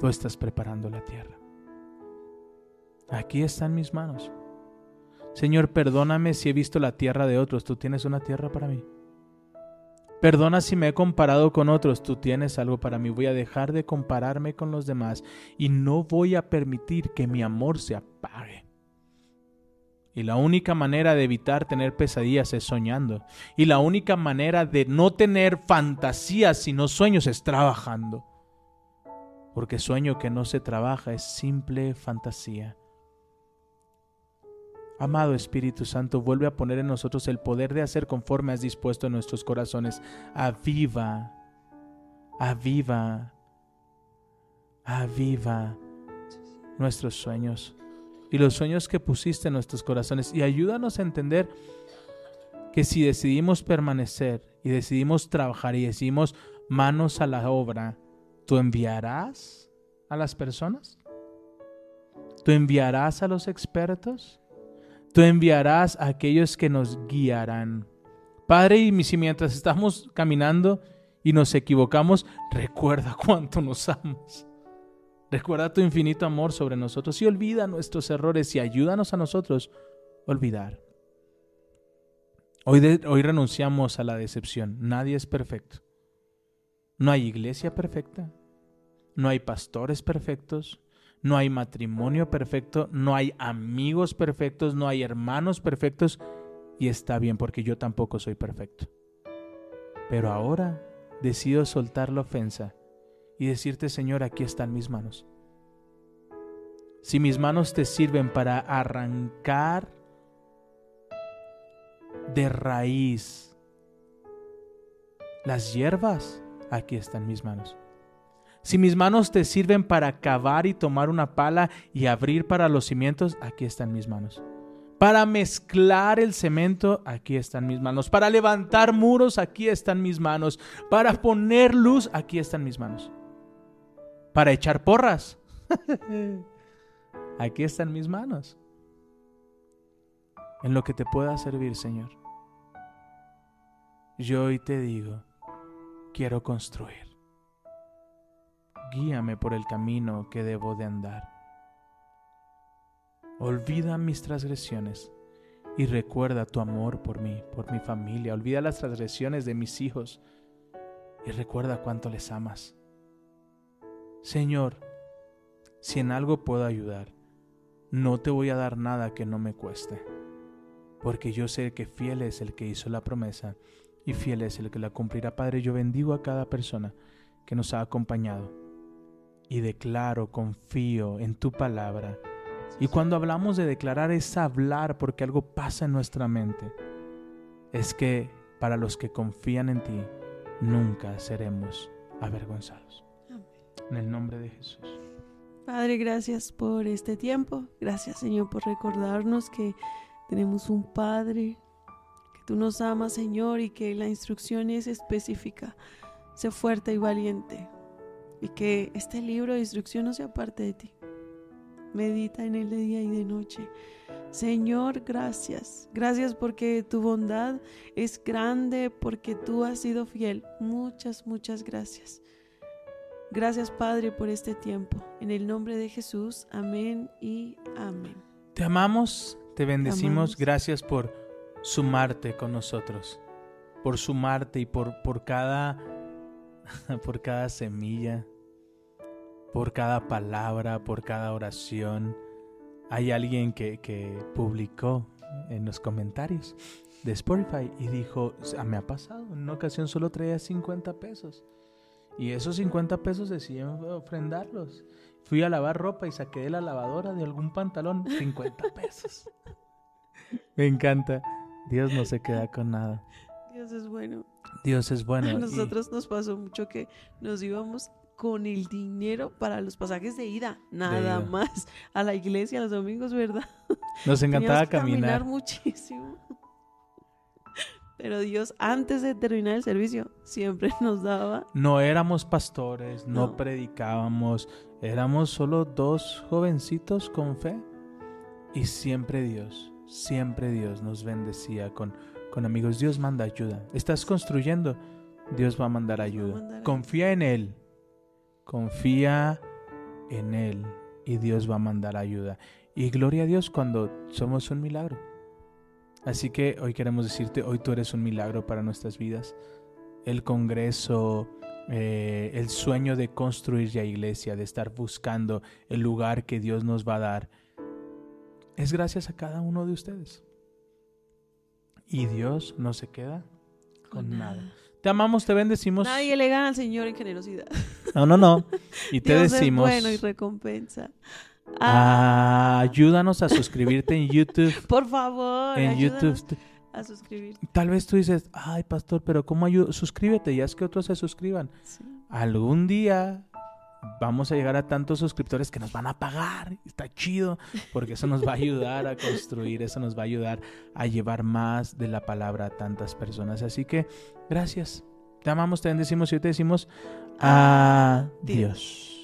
Tú 0.00 0.08
estás 0.08 0.38
preparando 0.38 0.88
la 0.88 1.04
tierra. 1.04 1.38
Aquí 3.10 3.42
están 3.42 3.74
mis 3.74 3.92
manos. 3.92 4.32
Señor, 5.34 5.68
perdóname 5.74 6.32
si 6.32 6.48
he 6.48 6.54
visto 6.54 6.78
la 6.78 6.96
tierra 6.96 7.26
de 7.26 7.36
otros. 7.36 7.64
Tú 7.64 7.76
tienes 7.76 8.06
una 8.06 8.20
tierra 8.20 8.50
para 8.50 8.68
mí. 8.68 8.82
Perdona 10.22 10.62
si 10.62 10.76
me 10.76 10.88
he 10.88 10.94
comparado 10.94 11.52
con 11.52 11.68
otros. 11.68 12.02
Tú 12.02 12.16
tienes 12.16 12.58
algo 12.58 12.80
para 12.80 12.98
mí. 12.98 13.10
Voy 13.10 13.26
a 13.26 13.34
dejar 13.34 13.74
de 13.74 13.84
compararme 13.84 14.54
con 14.56 14.70
los 14.70 14.86
demás 14.86 15.22
y 15.58 15.68
no 15.68 16.04
voy 16.04 16.36
a 16.36 16.48
permitir 16.48 17.10
que 17.10 17.26
mi 17.26 17.42
amor 17.42 17.78
se 17.78 17.96
apague. 17.96 18.69
Y 20.14 20.24
la 20.24 20.36
única 20.36 20.74
manera 20.74 21.14
de 21.14 21.24
evitar 21.24 21.66
tener 21.66 21.96
pesadillas 21.96 22.52
es 22.52 22.64
soñando. 22.64 23.24
Y 23.56 23.66
la 23.66 23.78
única 23.78 24.16
manera 24.16 24.66
de 24.66 24.84
no 24.84 25.12
tener 25.12 25.58
fantasías 25.58 26.58
sino 26.58 26.88
sueños 26.88 27.26
es 27.26 27.44
trabajando. 27.44 28.24
Porque 29.54 29.78
sueño 29.78 30.18
que 30.18 30.30
no 30.30 30.44
se 30.44 30.60
trabaja 30.60 31.12
es 31.12 31.22
simple 31.22 31.94
fantasía. 31.94 32.76
Amado 34.98 35.34
Espíritu 35.34 35.86
Santo, 35.86 36.20
vuelve 36.20 36.46
a 36.46 36.56
poner 36.56 36.78
en 36.78 36.86
nosotros 36.86 37.26
el 37.28 37.38
poder 37.38 37.72
de 37.72 37.82
hacer 37.82 38.06
conforme 38.06 38.52
has 38.52 38.60
dispuesto 38.60 39.06
en 39.06 39.14
nuestros 39.14 39.44
corazones. 39.44 40.02
Aviva, 40.34 41.32
aviva, 42.38 43.32
aviva 44.84 45.74
nuestros 46.78 47.14
sueños 47.14 47.74
y 48.30 48.38
los 48.38 48.54
sueños 48.54 48.88
que 48.88 49.00
pusiste 49.00 49.48
en 49.48 49.54
nuestros 49.54 49.82
corazones. 49.82 50.32
Y 50.34 50.42
ayúdanos 50.42 50.98
a 50.98 51.02
entender 51.02 51.48
que 52.72 52.84
si 52.84 53.02
decidimos 53.02 53.62
permanecer 53.62 54.42
y 54.62 54.70
decidimos 54.70 55.28
trabajar 55.28 55.74
y 55.74 55.86
decidimos 55.86 56.34
manos 56.68 57.20
a 57.20 57.26
la 57.26 57.50
obra, 57.50 57.98
¿tú 58.46 58.58
enviarás 58.58 59.70
a 60.08 60.16
las 60.16 60.34
personas? 60.34 60.98
¿Tú 62.44 62.52
enviarás 62.52 63.22
a 63.22 63.28
los 63.28 63.48
expertos? 63.48 64.40
Tú 65.12 65.22
enviarás 65.22 65.96
a 65.96 66.06
aquellos 66.06 66.56
que 66.56 66.70
nos 66.70 66.98
guiarán. 67.06 67.86
Padre, 68.46 68.78
y 68.78 69.04
si 69.04 69.16
mientras 69.16 69.54
estamos 69.54 70.08
caminando 70.14 70.80
y 71.22 71.32
nos 71.32 71.54
equivocamos, 71.54 72.24
recuerda 72.52 73.16
cuánto 73.24 73.60
nos 73.60 73.88
amas. 73.88 74.49
Recuerda 75.30 75.72
tu 75.72 75.80
infinito 75.80 76.26
amor 76.26 76.52
sobre 76.52 76.76
nosotros 76.76 77.20
y 77.22 77.26
olvida 77.26 77.66
nuestros 77.66 78.10
errores 78.10 78.54
y 78.54 78.60
ayúdanos 78.60 79.14
a 79.14 79.16
nosotros 79.16 79.70
olvidar. 80.26 80.80
Hoy, 82.64 83.00
hoy 83.06 83.22
renunciamos 83.22 83.98
a 83.98 84.04
la 84.04 84.16
decepción. 84.16 84.76
Nadie 84.80 85.16
es 85.16 85.26
perfecto. 85.26 85.78
No 86.98 87.10
hay 87.10 87.26
iglesia 87.26 87.74
perfecta. 87.74 88.32
No 89.14 89.28
hay 89.28 89.38
pastores 89.38 90.02
perfectos 90.02 90.80
no 91.22 91.36
hay 91.36 91.50
matrimonio 91.50 92.30
perfecto, 92.30 92.88
no 92.92 93.14
hay 93.14 93.34
amigos 93.38 94.14
perfectos, 94.14 94.74
no 94.74 94.88
hay 94.88 95.02
hermanos 95.02 95.60
perfectos 95.60 96.18
y 96.78 96.88
está 96.88 97.18
bien 97.18 97.36
porque 97.36 97.62
yo 97.62 97.76
tampoco 97.76 98.18
soy 98.18 98.34
perfecto. 98.34 98.86
Pero 100.08 100.30
ahora 100.30 100.82
decido 101.22 101.66
soltar 101.66 102.10
la 102.10 102.22
ofensa 102.22 102.74
y 103.40 103.46
decirte, 103.46 103.88
Señor, 103.88 104.22
aquí 104.22 104.42
están 104.42 104.74
mis 104.74 104.90
manos. 104.90 105.24
Si 107.00 107.18
mis 107.18 107.38
manos 107.38 107.72
te 107.72 107.86
sirven 107.86 108.30
para 108.30 108.58
arrancar 108.58 109.90
de 112.34 112.50
raíz 112.50 113.56
las 115.46 115.72
hierbas, 115.72 116.42
aquí 116.70 116.96
están 116.96 117.26
mis 117.26 117.42
manos. 117.42 117.78
Si 118.62 118.76
mis 118.76 118.94
manos 118.94 119.32
te 119.32 119.46
sirven 119.46 119.84
para 119.84 120.20
cavar 120.20 120.66
y 120.66 120.74
tomar 120.74 121.08
una 121.08 121.34
pala 121.34 121.70
y 121.94 122.04
abrir 122.04 122.46
para 122.46 122.68
los 122.68 122.84
cimientos, 122.84 123.38
aquí 123.40 123.64
están 123.64 123.90
mis 123.90 124.06
manos. 124.06 124.42
Para 124.98 125.24
mezclar 125.24 126.20
el 126.20 126.34
cemento, 126.34 127.00
aquí 127.06 127.36
están 127.36 127.66
mis 127.66 127.80
manos. 127.80 128.10
Para 128.10 128.28
levantar 128.28 128.92
muros, 128.92 129.38
aquí 129.38 129.70
están 129.70 130.02
mis 130.02 130.20
manos. 130.20 130.60
Para 130.90 131.14
poner 131.22 131.74
luz, 131.74 132.10
aquí 132.12 132.38
están 132.38 132.64
mis 132.64 132.78
manos. 132.78 133.10
Para 134.32 134.52
echar 134.52 134.84
porras, 134.84 135.38
aquí 137.38 137.64
están 137.64 137.92
mis 137.92 138.08
manos. 138.08 138.56
En 140.62 140.74
lo 140.74 140.84
que 140.84 140.94
te 140.94 141.04
pueda 141.04 141.36
servir, 141.38 141.74
Señor. 141.74 142.10
Yo 144.18 144.44
hoy 144.44 144.58
te 144.58 144.78
digo, 144.78 145.24
quiero 146.12 146.42
construir 146.42 147.10
guíame 148.90 149.36
por 149.36 149.54
el 149.54 149.64
camino 149.66 150.28
que 150.30 150.42
debo 150.42 150.74
de 150.74 150.84
andar. 150.84 151.30
Olvida 153.38 153.96
mis 153.96 154.22
transgresiones 154.22 155.10
y 155.78 155.86
recuerda 155.86 156.44
tu 156.44 156.60
amor 156.60 157.00
por 157.00 157.20
mí, 157.20 157.42
por 157.54 157.70
mi 157.72 157.78
familia. 157.78 158.34
Olvida 158.34 158.60
las 158.60 158.78
transgresiones 158.78 159.44
de 159.44 159.54
mis 159.54 159.80
hijos 159.80 160.20
y 161.24 161.30
recuerda 161.30 161.82
cuánto 161.82 162.10
les 162.10 162.30
amas. 162.32 162.74
Señor, 164.22 164.76
si 165.80 165.98
en 165.98 166.12
algo 166.12 166.44
puedo 166.44 166.66
ayudar, 166.66 167.14
no 167.90 168.20
te 168.20 168.30
voy 168.30 168.50
a 168.50 168.54
dar 168.54 168.76
nada 168.76 169.14
que 169.14 169.24
no 169.24 169.38
me 169.38 169.54
cueste, 169.54 170.04
porque 171.00 171.32
yo 171.32 171.48
sé 171.48 171.72
que 171.72 171.86
fiel 171.86 172.20
es 172.20 172.42
el 172.42 172.54
que 172.54 172.66
hizo 172.66 172.90
la 172.90 173.02
promesa 173.02 173.56
y 174.04 174.12
fiel 174.12 174.42
es 174.42 174.58
el 174.58 174.70
que 174.70 174.78
la 174.78 174.90
cumplirá. 174.90 175.36
Padre, 175.36 175.62
yo 175.62 175.72
bendigo 175.72 176.12
a 176.12 176.22
cada 176.22 176.50
persona 176.50 176.94
que 177.46 177.56
nos 177.56 177.72
ha 177.72 177.80
acompañado 177.80 178.52
y 179.48 179.60
declaro, 179.60 180.30
confío 180.30 181.18
en 181.18 181.34
tu 181.34 181.50
palabra. 181.50 182.18
Y 182.78 182.88
cuando 182.88 183.16
hablamos 183.16 183.56
de 183.56 183.64
declarar 183.64 184.10
es 184.10 184.36
hablar 184.36 184.98
porque 184.98 185.24
algo 185.24 185.42
pasa 185.42 185.86
en 185.86 185.92
nuestra 185.92 186.28
mente. 186.28 186.70
Es 187.72 187.94
que 187.94 188.30
para 188.60 188.76
los 188.76 188.98
que 188.98 189.10
confían 189.10 189.70
en 189.70 189.82
ti, 189.82 190.02
nunca 190.60 191.18
seremos 191.18 191.90
avergonzados. 192.20 193.09
En 193.90 193.96
el 193.96 194.10
nombre 194.10 194.38
de 194.38 194.50
Jesús. 194.50 194.80
Padre, 195.66 195.96
gracias 195.98 196.52
por 196.52 196.86
este 196.86 197.16
tiempo. 197.16 197.66
Gracias, 197.80 198.20
Señor, 198.20 198.48
por 198.48 198.64
recordarnos 198.64 199.50
que 199.50 199.74
tenemos 200.28 200.70
un 200.70 200.82
Padre, 200.92 201.58
que 202.34 202.40
tú 202.46 202.56
nos 202.56 202.80
amas, 202.80 203.12
Señor, 203.12 203.60
y 203.60 203.70
que 203.70 203.94
la 203.94 204.08
instrucción 204.08 204.70
es 204.70 204.86
específica. 204.86 205.76
Sé 206.34 206.50
fuerte 206.50 206.92
y 206.92 206.98
valiente 206.98 207.68
y 208.40 208.48
que 208.48 208.90
este 208.94 209.20
libro 209.20 209.54
de 209.54 209.60
instrucción 209.60 210.04
no 210.04 210.12
sea 210.12 210.32
parte 210.32 210.62
de 210.62 210.72
ti. 210.72 210.94
Medita 211.92 212.44
en 212.44 212.54
él 212.54 212.70
de 212.70 212.76
día 212.76 213.02
y 213.02 213.08
de 213.08 213.24
noche. 213.24 213.68
Señor, 214.30 215.00
gracias. 215.00 215.88
Gracias 215.92 216.34
porque 216.34 216.84
tu 216.88 217.02
bondad 217.02 217.60
es 217.96 218.22
grande, 218.22 218.90
porque 218.90 219.34
tú 219.34 219.64
has 219.64 219.80
sido 219.80 220.06
fiel. 220.06 220.44
Muchas, 220.60 221.26
muchas 221.26 221.64
gracias. 221.64 222.22
Gracias, 223.32 223.70
Padre, 223.70 224.10
por 224.12 224.28
este 224.28 224.54
tiempo. 224.54 224.96
En 225.20 225.30
el 225.30 225.46
nombre 225.46 225.76
de 225.76 225.88
Jesús, 225.88 226.46
amén 226.50 227.10
y 227.20 227.56
amén. 227.76 228.16
Te 228.54 228.64
amamos, 228.64 229.38
te 229.54 229.64
bendecimos. 229.64 230.36
Gracias 230.36 230.82
por 230.82 231.14
sumarte 231.62 232.36
con 232.36 232.52
nosotros, 232.52 233.20
por 233.84 233.98
sumarte 233.98 234.60
y 234.60 234.66
por, 234.66 235.00
por 235.02 235.24
cada 235.24 235.78
por 237.04 237.22
cada 237.22 237.48
semilla, 237.48 238.26
por 239.52 239.72
cada 239.72 240.08
palabra, 240.08 240.82
por 240.84 241.02
cada 241.02 241.32
oración. 241.32 242.16
Hay 242.90 243.10
alguien 243.10 243.52
que, 243.52 243.78
que 243.78 244.18
publicó 244.34 245.06
en 245.48 245.64
los 245.64 245.78
comentarios 245.78 246.56
de 247.04 247.12
Spotify 247.12 247.70
y 247.78 247.88
dijo, 247.88 248.34
me 248.64 248.76
ha 248.76 248.86
pasado, 248.86 249.24
en 249.32 249.42
una 249.42 249.52
ocasión 249.52 249.88
solo 249.88 250.10
traía 250.10 250.38
50 250.38 250.94
pesos. 250.94 251.44
Y 252.20 252.32
esos 252.32 252.56
50 252.56 252.98
pesos 252.98 253.30
decidí 253.30 253.62
ofrendarlos. 253.62 254.84
Fui 255.24 255.42
a 255.42 255.48
lavar 255.48 255.78
ropa 255.78 256.06
y 256.06 256.12
saqué 256.12 256.40
de 256.40 256.50
la 256.50 256.60
lavadora 256.60 257.14
de 257.14 257.24
algún 257.24 257.50
pantalón 257.50 258.04
50 258.06 258.74
pesos. 258.74 259.26
Me 260.54 260.66
encanta. 260.66 261.22
Dios 261.70 261.94
no 261.94 262.04
se 262.04 262.20
queda 262.20 262.46
con 262.48 262.72
nada. 262.72 263.02
Dios 263.54 263.72
es 263.72 263.88
bueno. 263.88 264.26
Dios 264.64 264.90
es 264.90 265.06
bueno. 265.06 265.30
A 265.30 265.32
nosotros 265.32 265.90
nos 265.90 266.06
pasó 266.06 266.36
mucho 266.36 266.68
que 266.68 266.88
nos 267.22 267.42
íbamos 267.42 267.90
con 268.16 268.44
el 268.44 268.66
dinero 268.66 269.32
para 269.38 269.62
los 269.62 269.78
pasajes 269.78 270.18
de 270.18 270.26
ida, 270.26 270.58
nada 270.70 271.20
más, 271.20 271.68
a 271.94 272.02
la 272.02 272.14
iglesia 272.14 272.60
los 272.60 272.70
domingos, 272.70 273.14
¿verdad? 273.14 273.48
Nos 274.04 274.22
encantaba 274.22 274.66
caminar. 274.66 275.22
caminar 275.22 275.24
muchísimo. 275.24 276.18
Pero 278.02 278.20
Dios, 278.20 278.54
antes 278.58 279.02
de 279.02 279.14
terminar 279.14 279.54
el 279.54 279.62
servicio, 279.62 280.10
siempre 280.24 280.70
nos 280.80 281.02
daba. 281.02 281.46
No 281.54 281.80
éramos 281.80 282.24
pastores, 282.24 283.06
no, 283.06 283.28
no 283.28 283.36
predicábamos, 283.36 284.48
éramos 284.80 285.30
solo 285.30 285.64
dos 285.64 286.24
jovencitos 286.28 287.10
con 287.10 287.36
fe. 287.36 287.60
Y 288.54 288.64
siempre 288.64 289.22
Dios, 289.22 289.72
siempre 289.86 290.50
Dios 290.50 290.82
nos 290.82 291.04
bendecía 291.04 291.72
con 291.72 291.94
con 292.30 292.46
amigos. 292.46 292.78
Dios 292.78 292.98
manda 292.98 293.24
ayuda. 293.24 293.62
Estás 293.74 294.06
construyendo, 294.06 294.76
Dios 295.36 295.60
va 295.60 295.66
a 295.66 295.68
mandar 295.68 296.00
ayuda. 296.00 296.62
Confía 296.62 297.12
en 297.12 297.22
Él. 297.22 297.54
Confía 298.44 299.40
en 300.10 300.34
Él 300.34 300.64
y 301.04 301.18
Dios 301.18 301.50
va 301.50 301.56
a 301.56 301.58
mandar 301.58 301.96
ayuda. 301.96 302.38
Y 302.74 302.90
gloria 302.90 303.24
a 303.24 303.26
Dios 303.26 303.50
cuando 303.50 303.90
somos 304.08 304.50
un 304.50 304.60
milagro. 304.60 304.98
Así 306.04 306.30
que 306.30 306.56
hoy 306.60 306.72
queremos 306.72 307.04
decirte, 307.04 307.42
hoy 307.42 307.58
tú 307.58 307.72
eres 307.72 307.92
un 307.92 308.02
milagro 308.02 308.46
para 308.46 308.62
nuestras 308.62 308.96
vidas. 308.96 309.34
El 310.06 310.22
Congreso, 310.22 311.28
eh, 311.68 312.30
el 312.34 312.48
sueño 312.48 312.96
de 312.96 313.08
construir 313.08 313.68
ya 313.68 313.84
iglesia, 313.84 314.34
de 314.34 314.44
estar 314.44 314.70
buscando 314.70 315.42
el 315.68 315.80
lugar 315.80 316.24
que 316.24 316.40
Dios 316.40 316.64
nos 316.64 316.88
va 316.88 316.96
a 316.96 317.00
dar, 317.00 317.28
es 318.56 318.72
gracias 318.72 319.10
a 319.10 319.12
cada 319.14 319.40
uno 319.40 319.66
de 319.66 319.72
ustedes. 319.72 320.24
Y 321.86 322.06
Dios 322.06 322.54
no 322.56 322.72
se 322.72 322.86
queda 322.86 323.24
con, 323.90 324.18
nada. 324.18 324.54
Te 324.82 324.88
amamos, 324.88 325.26
te 325.26 325.34
bendecimos. 325.34 325.86
Nadie 325.86 326.16
le 326.16 326.28
gana 326.28 326.48
al 326.48 326.54
Señor 326.54 326.86
en 326.86 326.96
generosidad. 326.96 327.46
No, 327.94 328.06
no, 328.06 328.16
no. 328.16 328.46
Y 328.92 329.00
te 329.02 329.16
Dios 329.16 329.32
decimos, 329.32 329.68
es 329.68 329.82
bueno 329.82 329.90
y 329.92 329.96
recompensa. 329.96 330.90
Ah, 331.58 332.60
ayúdanos 332.60 333.22
a 333.22 333.28
suscribirte 333.28 333.94
en 333.94 334.08
YouTube. 334.08 334.54
por 334.68 334.86
favor, 334.86 335.58
En 335.58 335.78
YouTube. 335.78 336.36
a 336.72 336.84
suscribirte. 336.84 337.46
Tal 337.52 337.68
vez 337.70 337.86
tú 337.86 337.96
dices, 337.96 338.30
ay, 338.32 338.62
pastor, 338.62 339.02
pero 339.02 339.24
¿cómo 339.24 339.46
ayudo? 339.46 339.72
Suscríbete, 339.72 340.34
ya 340.34 340.44
es 340.44 340.54
que 340.54 340.64
otros 340.64 340.86
se 340.86 340.96
suscriban. 340.96 341.50
Sí. 341.62 341.84
Algún 342.08 342.66
día 342.66 343.24
vamos 344.00 344.30
a 344.32 344.34
llegar 344.36 344.56
a 344.56 344.66
tantos 344.66 344.98
suscriptores 344.98 345.50
que 345.50 345.60
nos 345.60 345.72
van 345.72 345.86
a 345.86 345.98
pagar. 345.98 346.58
Está 346.64 346.92
chido, 346.92 347.38
porque 347.72 347.94
eso 347.94 348.06
nos 348.06 348.26
va 348.26 348.32
a 348.32 348.34
ayudar 348.34 348.86
a 348.86 348.96
construir, 348.96 349.62
eso 349.62 349.80
nos 349.80 349.96
va 349.96 350.02
a 350.02 350.04
ayudar 350.04 350.40
a 350.74 350.86
llevar 350.86 351.22
más 351.22 351.78
de 351.78 351.88
la 351.88 352.04
palabra 352.04 352.46
a 352.46 352.50
tantas 352.50 352.94
personas. 352.94 353.42
Así 353.42 353.64
que, 353.64 353.86
gracias. 354.28 354.84
Te 355.22 355.30
amamos, 355.30 355.60
te 355.60 355.68
bendecimos 355.68 356.12
y 356.12 356.20
te 356.20 356.28
decimos 356.28 356.68
adiós. 357.18 358.99